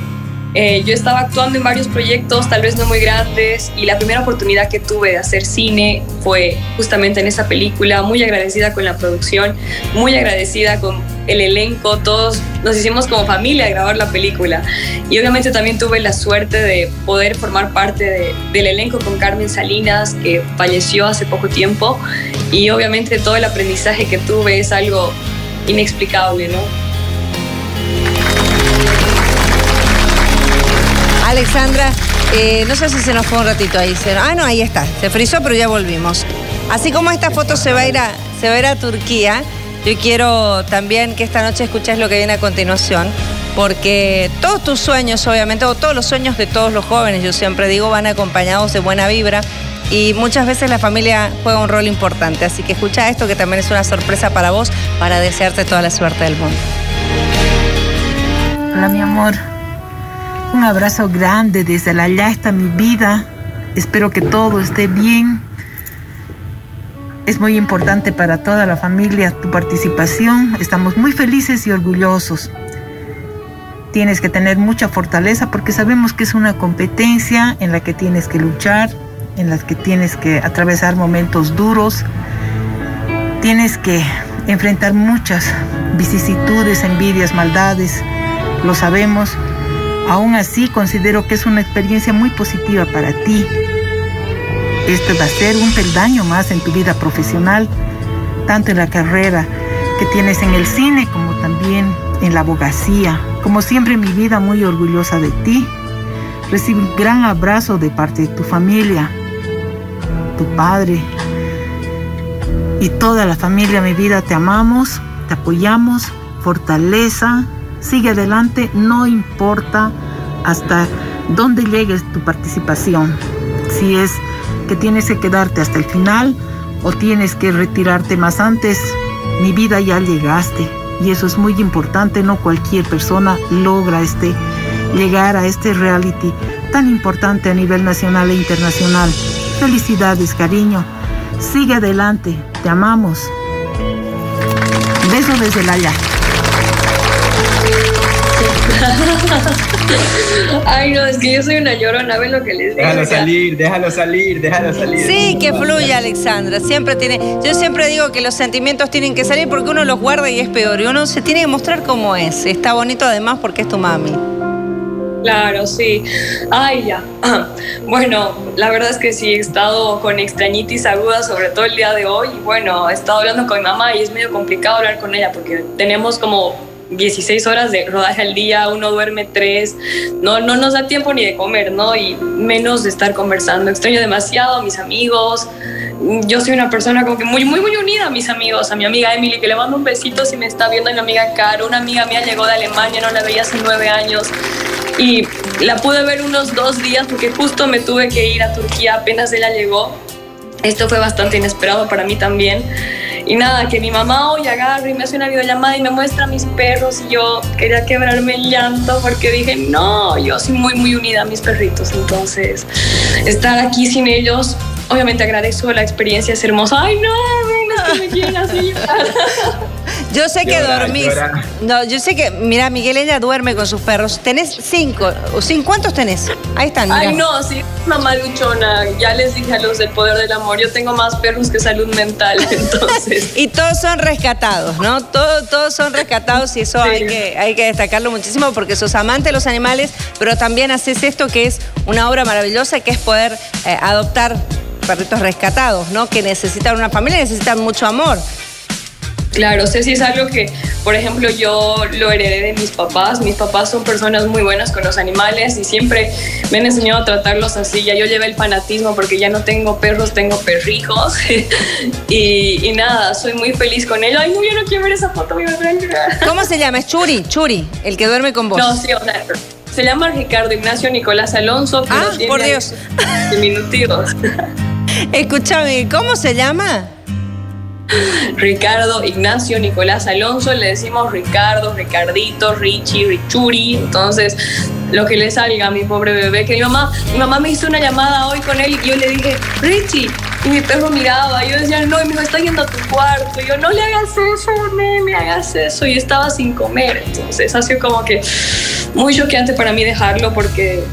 [0.57, 4.21] Eh, yo estaba actuando en varios proyectos, tal vez no muy grandes, y la primera
[4.21, 8.95] oportunidad que tuve de hacer cine fue justamente en esa película, muy agradecida con la
[8.97, 9.57] producción,
[9.93, 14.63] muy agradecida con el elenco, todos nos hicimos como familia a grabar la película.
[15.09, 20.13] Y obviamente también tuve la suerte de poder formar parte del elenco con Carmen Salinas,
[20.23, 21.99] que falleció hace poco tiempo,
[22.53, 25.11] y obviamente todo el aprendizaje que tuve es algo
[25.67, 26.84] inexplicable, ¿no?
[31.35, 31.91] Alexandra,
[32.33, 33.93] eh, no sé si se nos fue un ratito ahí.
[34.17, 34.85] ah, no, ahí está.
[35.01, 36.25] Se frizó, pero ya volvimos.
[36.71, 38.09] Así como esta foto se va a ir a,
[38.39, 39.43] se va a, ir a Turquía,
[39.85, 43.09] yo quiero también que esta noche escuches lo que viene a continuación,
[43.53, 47.67] porque todos tus sueños, obviamente, o todos los sueños de todos los jóvenes, yo siempre
[47.67, 49.41] digo, van acompañados de buena vibra.
[49.91, 52.45] Y muchas veces la familia juega un rol importante.
[52.45, 55.91] Así que escucha esto, que también es una sorpresa para vos, para desearte toda la
[55.91, 56.57] suerte del mundo.
[58.73, 59.54] Hola, mi amor.
[60.53, 63.25] Un abrazo grande desde la allá está mi vida.
[63.75, 65.41] Espero que todo esté bien.
[67.25, 70.55] Es muy importante para toda la familia tu participación.
[70.59, 72.51] Estamos muy felices y orgullosos.
[73.91, 78.27] Tienes que tener mucha fortaleza porque sabemos que es una competencia en la que tienes
[78.27, 78.89] que luchar,
[79.37, 82.05] en la que tienes que atravesar momentos duros.
[83.41, 84.03] Tienes que
[84.47, 85.51] enfrentar muchas
[85.97, 88.03] vicisitudes, envidias, maldades.
[88.63, 89.37] Lo sabemos
[90.09, 93.45] Aún así, considero que es una experiencia muy positiva para ti.
[94.87, 97.67] Esto va a ser un peldaño más en tu vida profesional,
[98.45, 99.47] tanto en la carrera
[99.99, 101.91] que tienes en el cine como también
[102.21, 103.19] en la abogacía.
[103.41, 105.65] Como siempre, mi vida muy orgullosa de ti.
[106.51, 109.09] Recibe un gran abrazo de parte de tu familia,
[110.37, 111.01] tu padre
[112.79, 114.21] y toda la familia, mi vida.
[114.21, 117.45] Te amamos, te apoyamos, fortaleza,
[117.87, 119.91] Sigue adelante, no importa
[120.43, 120.87] hasta
[121.29, 123.15] dónde llegues tu participación.
[123.69, 124.11] Si es
[124.67, 126.35] que tienes que quedarte hasta el final
[126.81, 128.79] o tienes que retirarte más antes,
[129.43, 130.67] mi vida ya llegaste.
[131.03, 134.33] Y eso es muy importante, no cualquier persona logra este,
[134.95, 136.33] llegar a este reality
[136.71, 139.11] tan importante a nivel nacional e internacional.
[139.59, 140.83] Felicidades, cariño.
[141.39, 143.19] Sigue adelante, te amamos.
[145.11, 146.14] Beso desde la allá.
[150.65, 152.87] Ay, no, es que yo soy una llorona, ven lo que les digo.
[152.87, 155.05] Déjalo salir, déjalo salir, déjalo salir.
[155.05, 156.59] Sí, que fluya, Alexandra.
[156.59, 157.39] Siempre tiene.
[157.43, 160.49] Yo siempre digo que los sentimientos tienen que salir porque uno los guarda y es
[160.49, 160.81] peor.
[160.81, 162.45] Y uno se tiene que mostrar cómo es.
[162.45, 164.13] Está bonito además porque es tu mami.
[165.23, 166.03] Claro, sí.
[166.51, 167.03] Ay, ya.
[167.87, 171.93] Bueno, la verdad es que sí, he estado con extrañitis aguda, sobre todo el día
[171.93, 172.29] de hoy.
[172.35, 175.31] Y bueno, he estado hablando con mi mamá y es medio complicado hablar con ella
[175.31, 176.55] porque tenemos como
[176.89, 179.75] 16 horas de rodaje al día, uno duerme tres,
[180.21, 181.95] no, no nos da tiempo ni de comer, ¿no?
[181.95, 183.71] Y menos de estar conversando.
[183.71, 185.47] Extraño demasiado a mis amigos.
[186.27, 188.85] Yo soy una persona como que muy, muy, muy unida a mis amigos, a mi
[188.85, 191.65] amiga Emily, que le mando un besito si me está viendo, a mi amiga Caro,
[191.65, 194.29] una amiga mía llegó de Alemania, no la veía hace nueve años
[194.97, 195.27] y
[195.61, 199.33] la pude ver unos dos días porque justo me tuve que ir a Turquía apenas
[199.33, 199.95] ella llegó.
[200.63, 202.63] Esto fue bastante inesperado para mí también.
[203.27, 206.25] Y nada, que mi mamá hoy agarra y me hace una videollamada y me muestra
[206.25, 210.75] a mis perros y yo quería quebrarme el llanto porque dije, no, yo soy muy,
[210.75, 211.91] muy unida a mis perritos.
[211.93, 212.67] Entonces,
[213.25, 214.55] estar aquí sin ellos,
[214.89, 216.83] obviamente agradezco la experiencia, es hermosa.
[216.83, 218.73] Ay, no, no, que me quieren así
[220.15, 221.13] Yo sé que dormís.
[221.61, 224.19] No, yo sé que, mira, Miguel ella duerme con sus perros.
[224.23, 225.11] ¿Tenés cinco?
[225.65, 226.31] ¿Cuántos tenés?
[226.55, 226.89] Ahí están.
[226.91, 228.85] Ay, no, sí, mamá luchona.
[228.97, 231.93] Ya les dije a los del poder del amor, yo tengo más perros que salud
[231.95, 233.33] mental, entonces.
[233.35, 235.03] y todos son rescatados, ¿no?
[235.03, 239.29] Todos, todos son rescatados y eso hay, que, hay que destacarlo muchísimo porque sos amante
[239.29, 243.37] de los animales, pero también haces esto que es una obra maravillosa, que es poder
[243.65, 244.37] eh, adoptar
[244.87, 246.07] perritos rescatados, ¿no?
[246.07, 248.17] Que necesitan una familia, necesitan mucho amor.
[249.35, 250.49] Claro, sé si es algo que,
[250.85, 253.19] por ejemplo, yo lo heredé de mis papás.
[253.19, 256.09] Mis papás son personas muy buenas con los animales y siempre
[256.51, 257.83] me han enseñado a tratarlos así.
[257.83, 261.15] Ya yo llevé el fanatismo porque ya no tengo perros, tengo perrijos.
[262.07, 264.21] y, nada, soy muy feliz con ellos.
[264.23, 265.45] Ay, no, yo no quiero ver esa foto, me
[266.25, 266.79] ¿Cómo se llama?
[266.79, 268.57] Es Churi, Churi, el que duerme con vos.
[268.57, 269.25] No, sí, o sea,
[269.73, 271.85] se llama Ricardo Ignacio Nicolás Alonso.
[271.89, 272.73] Ah, por Dios.
[273.31, 274.11] Diminutivos.
[275.11, 276.94] Escúchame, ¿cómo se llama?
[278.37, 284.37] Ricardo, Ignacio, Nicolás Alonso, le decimos Ricardo, Ricardito, Richie, Richuri, entonces
[284.91, 287.67] lo que le salga a mi pobre bebé, que mi mamá, mi mamá me hizo
[287.67, 290.09] una llamada hoy con él y yo le dije, Richie,
[290.45, 292.77] y mi perro miraba, y yo decía, no, y me dijo, está yendo a tu
[292.89, 297.03] cuarto, y yo, no le hagas eso, no me hagas eso, y estaba sin comer,
[297.05, 298.21] entonces ha sido como que
[298.93, 300.83] muy choqueante para mí dejarlo porque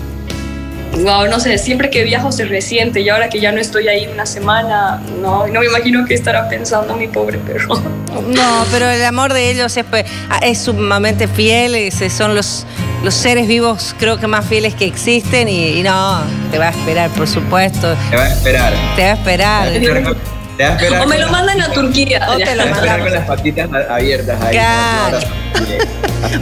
[1.00, 4.08] wow, no sé, siempre que viajo se resiente y ahora que ya no estoy ahí
[4.12, 7.82] una semana, no, no me imagino qué estará pensando mi pobre perro.
[8.12, 12.66] No, pero el amor de ellos es, pues, ah, es sumamente fiel, son los,
[13.02, 16.20] los seres vivos creo que más fieles que existen y, no,
[16.50, 17.96] te va a esperar, por supuesto.
[18.10, 18.74] Te va a esperar.
[18.96, 19.72] Te va a esperar.
[19.72, 22.28] Te va a esperar o me lo mandan a Turquía.
[22.30, 23.00] O te lo mandan.
[23.00, 24.52] con las patitas abiertas ahí.
[24.52, 25.18] Claro.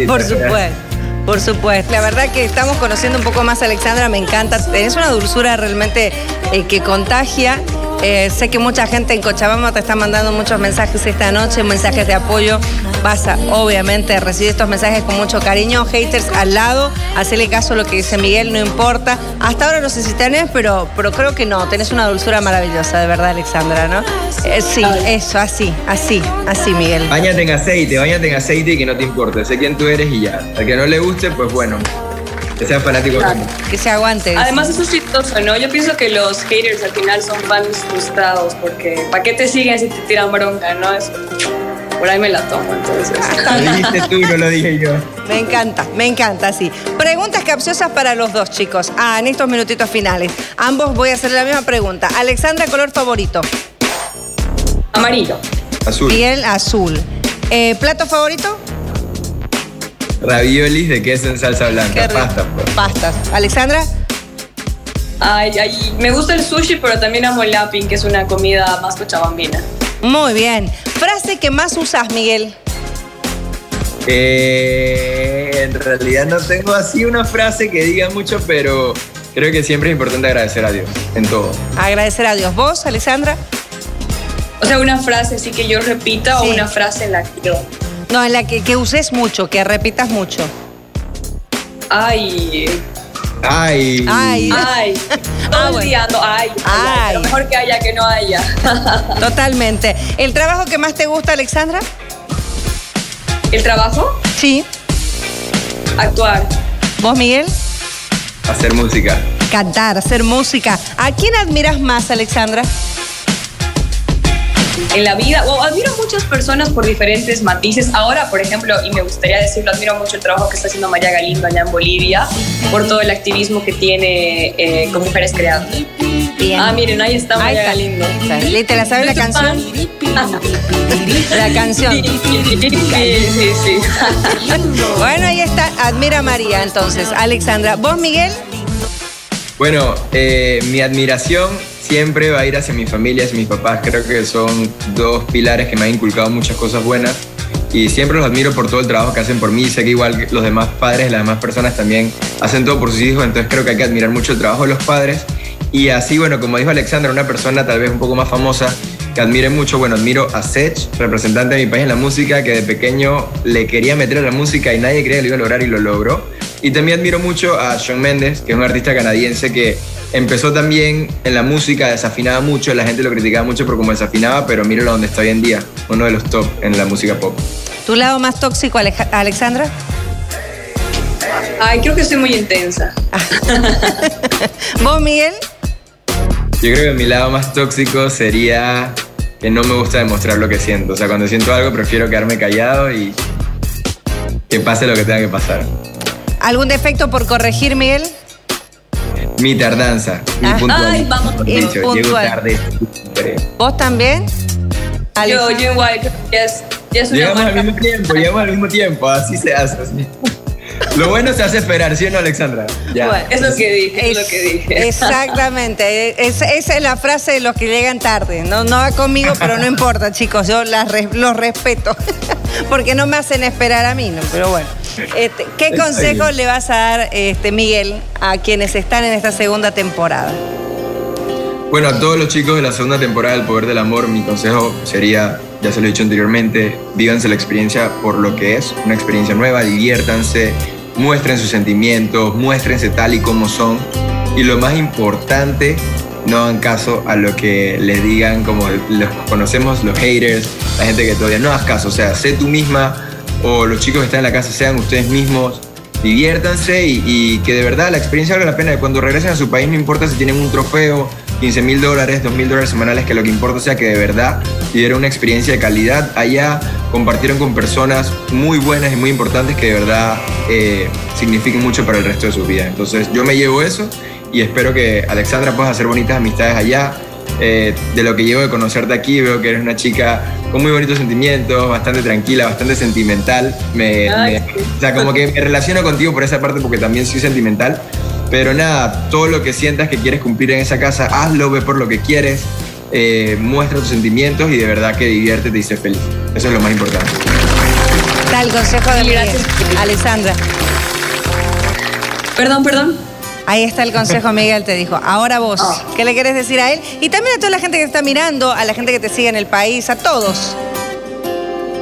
[0.07, 0.90] Por supuesto.
[1.27, 1.93] Por supuesto.
[1.93, 4.57] La verdad que estamos conociendo un poco más a Alexandra, me encanta.
[4.75, 6.13] Es una dulzura realmente
[6.53, 7.61] eh, que contagia.
[8.03, 12.07] Eh, sé que mucha gente en Cochabamba te está mandando muchos mensajes esta noche, mensajes
[12.07, 12.59] de apoyo.
[13.03, 15.85] Vas a, obviamente, recibir estos mensajes con mucho cariño.
[15.85, 19.19] Haters al lado, hacerle caso a lo que dice Miguel, no importa.
[19.41, 21.67] Hasta ahora no sé si tenés, pero, pero creo que no.
[21.69, 24.01] Tenés una dulzura maravillosa, de verdad, Alexandra, ¿no?
[24.45, 27.07] Eh, sí, eso, así, así, así, Miguel.
[27.09, 29.45] Báñate en aceite, báñate en aceite y que no te importe.
[29.45, 30.41] Sé quién tú eres y ya.
[30.57, 31.79] Al que no le guste, pues bueno,
[32.61, 33.19] que sea fanático
[33.71, 34.37] Que se aguante.
[34.37, 35.57] Además, eso es chistoso, ¿no?
[35.57, 39.79] Yo pienso que los haters al final son fans frustrados porque ¿para qué te siguen
[39.79, 40.93] si te tiran bronca, no?
[40.93, 41.11] Es,
[41.99, 43.19] por ahí me la tomo, entonces.
[43.65, 44.91] Lo dijiste tú, no lo dije yo.
[45.27, 46.71] Me encanta, me encanta, sí.
[46.99, 48.93] Preguntas capciosas para los dos, chicos.
[48.99, 50.31] Ah, en estos minutitos finales.
[50.59, 52.09] Ambos voy a hacer la misma pregunta.
[52.19, 53.41] Alexandra, color favorito.
[54.93, 55.39] Amarillo.
[55.87, 56.09] Azul.
[56.13, 57.01] Piel azul.
[57.51, 58.59] Eh, ¿Plato favorito?
[60.23, 62.09] Raviolis de queso en salsa blanca.
[62.09, 62.71] Pastas, pues.
[62.75, 63.15] Pastas.
[63.33, 63.85] ¿Alexandra?
[65.19, 68.81] Ay, ay, me gusta el sushi, pero también amo el lapping, que es una comida
[68.81, 69.63] más cochabambina.
[70.03, 70.71] Muy bien.
[70.99, 72.55] Frase que más usas, Miguel.
[74.07, 78.95] Eh, en realidad no tengo así una frase que diga mucho, pero
[79.35, 81.53] creo que siempre es importante agradecer a Dios en todo.
[81.77, 82.55] Agradecer a Dios.
[82.55, 83.37] ¿Vos, Alexandra?
[84.63, 87.55] O sea, una frase así que yo repita o una frase en la que yo
[88.11, 90.45] no, en la que, que uses mucho, que repitas mucho.
[91.89, 92.83] Ay.
[93.43, 94.07] Ay.
[94.09, 94.51] Ay.
[94.53, 94.95] Ay.
[95.53, 95.71] ah,
[96.23, 96.51] ay.
[96.65, 97.15] ay.
[97.15, 98.43] Lo mejor que haya que no haya.
[99.21, 99.97] Totalmente.
[100.19, 101.81] ¿El trabajo que más te gusta, Alexandra?
[103.53, 104.21] ¿El trabajo?
[104.37, 104.65] Sí.
[105.99, 106.47] Actuar.
[107.01, 107.47] ¿Vos, Miguel?
[108.49, 109.19] Hacer música.
[109.51, 110.79] Cantar, hacer música.
[110.97, 112.63] ¿A quién admiras más, Alexandra?
[114.95, 117.93] En la vida, o admiro muchas personas por diferentes matices.
[117.95, 121.11] Ahora, por ejemplo, y me gustaría decirlo, admiro mucho el trabajo que está haciendo María
[121.11, 122.29] Galindo allá en Bolivia,
[122.71, 125.67] por todo el activismo que tiene eh, con mujeres creadas.
[126.59, 128.07] Ah, miren, ahí está María Galindo.
[128.67, 129.63] ¿Te la sabes la canción?
[131.31, 131.93] la canción.
[131.93, 132.21] Sí,
[132.61, 133.79] sí, sí.
[134.99, 135.71] bueno, ahí está.
[135.87, 137.09] Admira a María, entonces.
[137.17, 137.77] Alexandra.
[137.77, 138.33] ¿Vos, Miguel?
[139.59, 141.51] Bueno, eh, mi admiración
[141.91, 143.81] siempre va a ir hacia mi familia, hacia mis papás.
[143.83, 147.17] Creo que son dos pilares que me han inculcado muchas cosas buenas
[147.73, 149.69] y siempre los admiro por todo el trabajo que hacen por mí.
[149.69, 153.25] Sé que igual los demás padres, las demás personas también hacen todo por sus hijos,
[153.25, 155.25] entonces creo que hay que admirar mucho el trabajo de los padres.
[155.73, 158.73] Y así, bueno, como dijo Alexandra, una persona tal vez un poco más famosa
[159.13, 162.55] que admire mucho, bueno, admiro a Sech, representante de mi país en la música, que
[162.55, 165.39] de pequeño le quería meter a la música y nadie creía que lo iba a
[165.41, 166.25] lograr y lo logró.
[166.63, 169.77] Y también admiro mucho a Shawn Mendes, que es un artista canadiense que
[170.13, 174.47] empezó también en la música, desafinaba mucho, la gente lo criticaba mucho por cómo desafinaba,
[174.47, 177.39] pero míralo donde está hoy en día, uno de los top en la música pop.
[177.87, 179.71] ¿Tu lado más tóxico, Alexandra?
[181.61, 182.95] Ay, creo que soy muy intensa.
[184.83, 185.35] ¿Vos, Miguel?
[186.63, 188.95] Yo creo que mi lado más tóxico sería
[189.41, 190.93] que no me gusta demostrar lo que siento.
[190.93, 193.15] O sea, cuando siento algo prefiero quedarme callado y
[194.49, 195.65] que pase lo que tenga que pasar.
[196.41, 198.03] ¿Algún defecto por corregir, Miguel?
[199.41, 200.91] Mi tardanza, mi ah.
[200.91, 202.59] Ay, vamos, Llego tarde.
[203.59, 204.27] ¿Vos también?
[205.27, 209.09] Yo, yo igual, ya es, ya es Llegamos al mismo tiempo, llegamos al mismo tiempo,
[209.09, 209.77] así se hace.
[210.97, 212.67] Lo bueno se hace esperar, ¿sí o no, Alexandra?
[212.95, 213.27] Ya.
[213.31, 214.89] es lo que dije, es, lo que dije.
[214.89, 216.27] Exactamente.
[216.27, 218.43] esa es la frase de los que llegan tarde.
[218.43, 220.49] No, no va conmigo, pero no importa, chicos.
[220.49, 221.97] Yo los respeto.
[222.69, 224.21] Porque no me hacen esperar a mí, ¿no?
[224.33, 224.67] Pero bueno.
[225.17, 229.71] Este, ¿Qué consejo le vas a dar, este, Miguel, a quienes están en esta segunda
[229.71, 230.33] temporada?
[231.71, 234.75] Bueno, a todos los chicos de la segunda temporada del Poder del Amor, mi consejo
[234.83, 238.95] sería, ya se lo he dicho anteriormente, vívanse la experiencia por lo que es, una
[238.95, 240.53] experiencia nueva, diviértanse,
[240.97, 243.79] muestren sus sentimientos, muéstrense tal y como son.
[244.37, 245.77] Y lo más importante,
[246.27, 251.07] no hagan caso a lo que les digan, como los conocemos, los haters, la gente
[251.07, 252.97] que todavía no hagas caso, o sea, sé tú misma
[253.45, 255.61] o los chicos que están en la casa sean ustedes mismos,
[256.03, 258.77] diviértanse y, que de verdad la experiencia valga la pena.
[258.81, 261.09] Cuando regresen a su país no importa si tienen un trofeo,
[261.41, 264.43] 15 mil dólares, 2 mil dólares semanales, que lo que importa sea que de verdad
[264.73, 266.61] tuvieron una experiencia de calidad allá,
[266.93, 270.19] compartieron con personas muy buenas y muy importantes que de verdad
[270.51, 272.67] eh, signifiquen mucho para el resto de sus vidas.
[272.67, 273.89] Entonces yo me llevo eso
[274.33, 276.93] y espero que Alexandra pueda hacer bonitas amistades allá.
[277.43, 280.21] Eh, de lo que llevo de conocerte aquí, veo que eres una chica
[280.53, 283.55] con muy bonitos sentimientos, bastante tranquila, bastante sentimental.
[283.75, 287.81] Me, o sea, como que me relaciono contigo por esa parte porque también soy sentimental.
[288.31, 291.77] Pero nada, todo lo que sientas que quieres cumplir en esa casa, hazlo, ve por
[291.77, 292.43] lo que quieres,
[292.93, 296.01] eh, muestra tus sentimientos y de verdad que diviértete y sé feliz.
[296.35, 297.11] Eso es lo más importante.
[298.25, 299.43] Está el consejo de Gracias.
[299.79, 300.33] Alessandra.
[302.37, 302.97] Perdón, perdón.
[303.47, 305.01] Ahí está el consejo, Miguel te dijo.
[305.03, 305.85] Ahora vos, ah.
[305.97, 306.81] ¿qué le querés decir a él?
[307.01, 309.29] Y también a toda la gente que está mirando, a la gente que te sigue
[309.29, 310.57] en el país, a todos.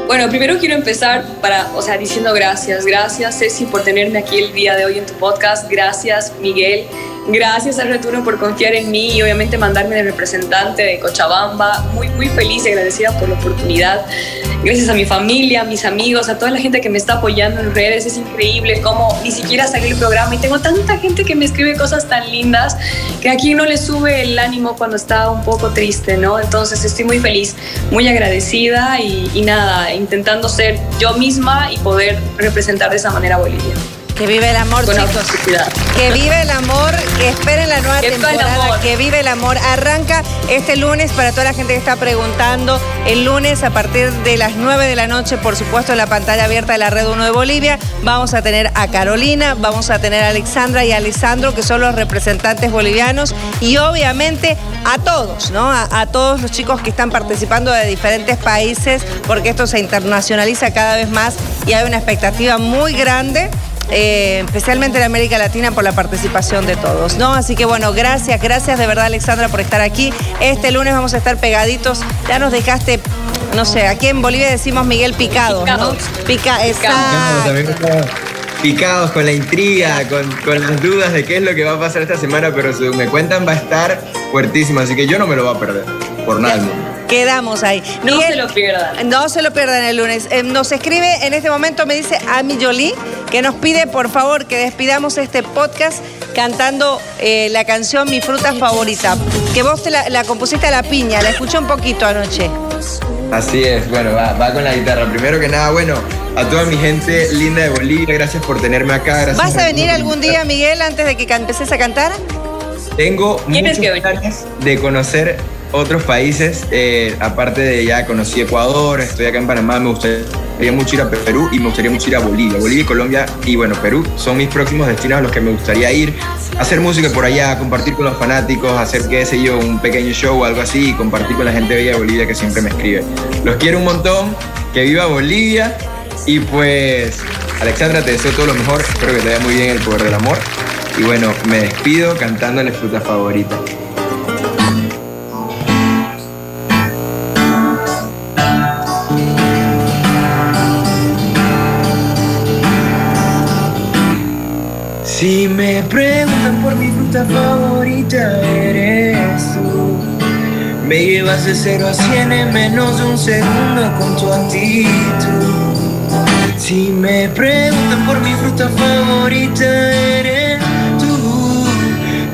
[0.08, 2.86] Bueno, primero quiero empezar para, o sea, diciendo gracias.
[2.86, 5.70] Gracias, Ceci, por tenerme aquí el día de hoy en tu podcast.
[5.70, 6.86] Gracias, Miguel.
[7.30, 11.80] Gracias al Retorno por confiar en mí y obviamente mandarme de representante de Cochabamba.
[11.92, 14.06] Muy, muy feliz y agradecida por la oportunidad.
[14.64, 17.60] Gracias a mi familia, a mis amigos, a toda la gente que me está apoyando
[17.60, 18.06] en redes.
[18.06, 21.76] Es increíble cómo ni siquiera salió el programa y tengo tanta gente que me escribe
[21.76, 22.78] cosas tan lindas
[23.20, 26.40] que aquí no le sube el ánimo cuando está un poco triste, ¿no?
[26.40, 27.56] Entonces estoy muy feliz,
[27.90, 33.34] muy agradecida y, y nada, intentando ser yo misma y poder representar de esa manera
[33.34, 33.74] a Bolivia.
[34.18, 35.26] Que vive el amor, chicos.
[35.96, 38.80] Que vive el amor, que esperen la nueva temporada.
[38.80, 39.56] Que vive el amor.
[39.58, 42.80] Arranca este lunes para toda la gente que está preguntando.
[43.06, 46.46] El lunes a partir de las 9 de la noche, por supuesto, en la pantalla
[46.46, 50.24] abierta de la Red 1 de Bolivia, vamos a tener a Carolina, vamos a tener
[50.24, 55.70] a Alexandra y a Alessandro, que son los representantes bolivianos, y obviamente a todos, ¿no?
[55.70, 60.72] A, a todos los chicos que están participando de diferentes países, porque esto se internacionaliza
[60.72, 61.36] cada vez más
[61.68, 63.48] y hay una expectativa muy grande
[63.90, 67.16] eh, especialmente en América Latina, por la participación de todos.
[67.16, 67.32] ¿no?
[67.32, 70.12] Así que bueno, gracias, gracias de verdad Alexandra por estar aquí.
[70.40, 72.00] Este lunes vamos a estar pegaditos.
[72.28, 73.00] Ya nos dejaste,
[73.54, 75.66] no sé, aquí en Bolivia decimos Miguel Picado.
[75.66, 75.96] ¿no?
[76.26, 76.58] Pica,
[78.62, 82.02] picados con la intriga, con, las dudas de qué es lo que va a pasar
[82.02, 85.36] esta semana, pero si me cuentan va a estar fuertísimo, así que yo no me
[85.36, 85.84] lo voy a perder,
[86.26, 86.56] por nada
[87.08, 87.82] Quedamos ahí.
[88.04, 89.08] no se lo pierdan.
[89.08, 90.28] No se lo pierdan el lunes.
[90.30, 92.94] Eh, nos escribe en este momento, me dice Ami Jolie,
[93.30, 96.02] que nos pide por favor que despidamos este podcast
[96.34, 99.16] cantando eh, la canción Mi fruta favorita.
[99.54, 102.50] Que vos te la, compusiste a la piña, la escuché un poquito anoche.
[103.32, 105.10] Así es, bueno, va, va, con la guitarra.
[105.10, 105.94] Primero que nada, bueno,
[106.36, 109.32] a toda mi gente linda de Bolivia, gracias por tenerme acá.
[109.36, 112.12] ¿Vas a venir algún día, Miguel, antes de que empeces a cantar?
[112.96, 115.38] Tengo muchos planes de conocer
[115.72, 120.96] otros países, eh, aparte de ya conocí Ecuador, estoy acá en Panamá, me gustaría mucho
[120.96, 122.58] ir a Perú y me gustaría mucho ir a Bolivia.
[122.58, 125.92] Bolivia y Colombia y bueno, Perú son mis próximos destinos a los que me gustaría
[125.92, 126.14] ir,
[126.58, 130.40] hacer música por allá, compartir con los fanáticos, hacer, qué sé yo, un pequeño show
[130.40, 133.04] o algo así y compartir con la gente bella de Bolivia que siempre me escribe.
[133.44, 134.34] Los quiero un montón,
[134.72, 135.76] que viva Bolivia
[136.26, 137.20] y pues,
[137.60, 140.14] Alexandra, te deseo todo lo mejor, espero que te vaya muy bien el poder del
[140.14, 140.38] amor.
[140.98, 143.56] Y bueno, me despido cantando la fruta favorita.
[155.28, 159.98] Si me preguntan por mi fruta favorita, eres tú.
[160.86, 165.76] Me llevas de 0 a 100 en menos de un segundo con tu actitud.
[166.56, 170.60] Si me preguntan por mi fruta favorita, eres
[170.98, 171.66] tú.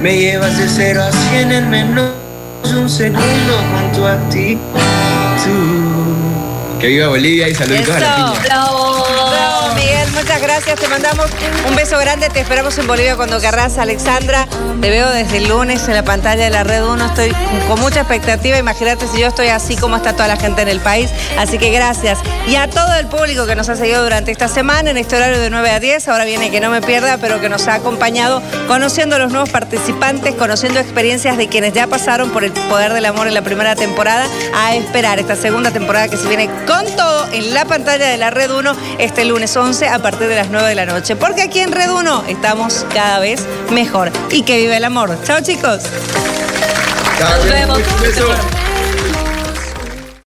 [0.00, 2.12] Me llevas de 0 a 100 en menos
[2.62, 4.60] de un segundo con tu actitud.
[6.78, 8.83] Que viva Bolivia y saluditos a la piña.
[10.24, 10.80] Muchas gracias.
[10.80, 11.26] Te mandamos
[11.68, 12.30] un beso grande.
[12.30, 14.48] Te esperamos en Bolivia cuando querrás, Alexandra.
[14.80, 17.04] Te veo desde el lunes en la pantalla de la Red 1.
[17.04, 17.30] Estoy
[17.68, 18.56] con mucha expectativa.
[18.56, 21.10] Imagínate si yo estoy así como está toda la gente en el país.
[21.36, 22.20] Así que gracias.
[22.46, 25.38] Y a todo el público que nos ha seguido durante esta semana en este horario
[25.38, 26.08] de 9 a 10.
[26.08, 29.50] Ahora viene que no me pierda, pero que nos ha acompañado conociendo a los nuevos
[29.50, 33.76] participantes, conociendo experiencias de quienes ya pasaron por el poder del amor en la primera
[33.76, 34.26] temporada.
[34.54, 38.30] A esperar esta segunda temporada que se viene con todo en la pantalla de la
[38.30, 41.16] Red 1 este lunes 11 a partir de las 9 de la noche.
[41.16, 44.12] Porque aquí en Red 1 estamos cada vez mejor.
[44.30, 45.16] Y que vive el amor.
[45.24, 45.82] Chao chicos.
[47.18, 47.80] Nos vemos.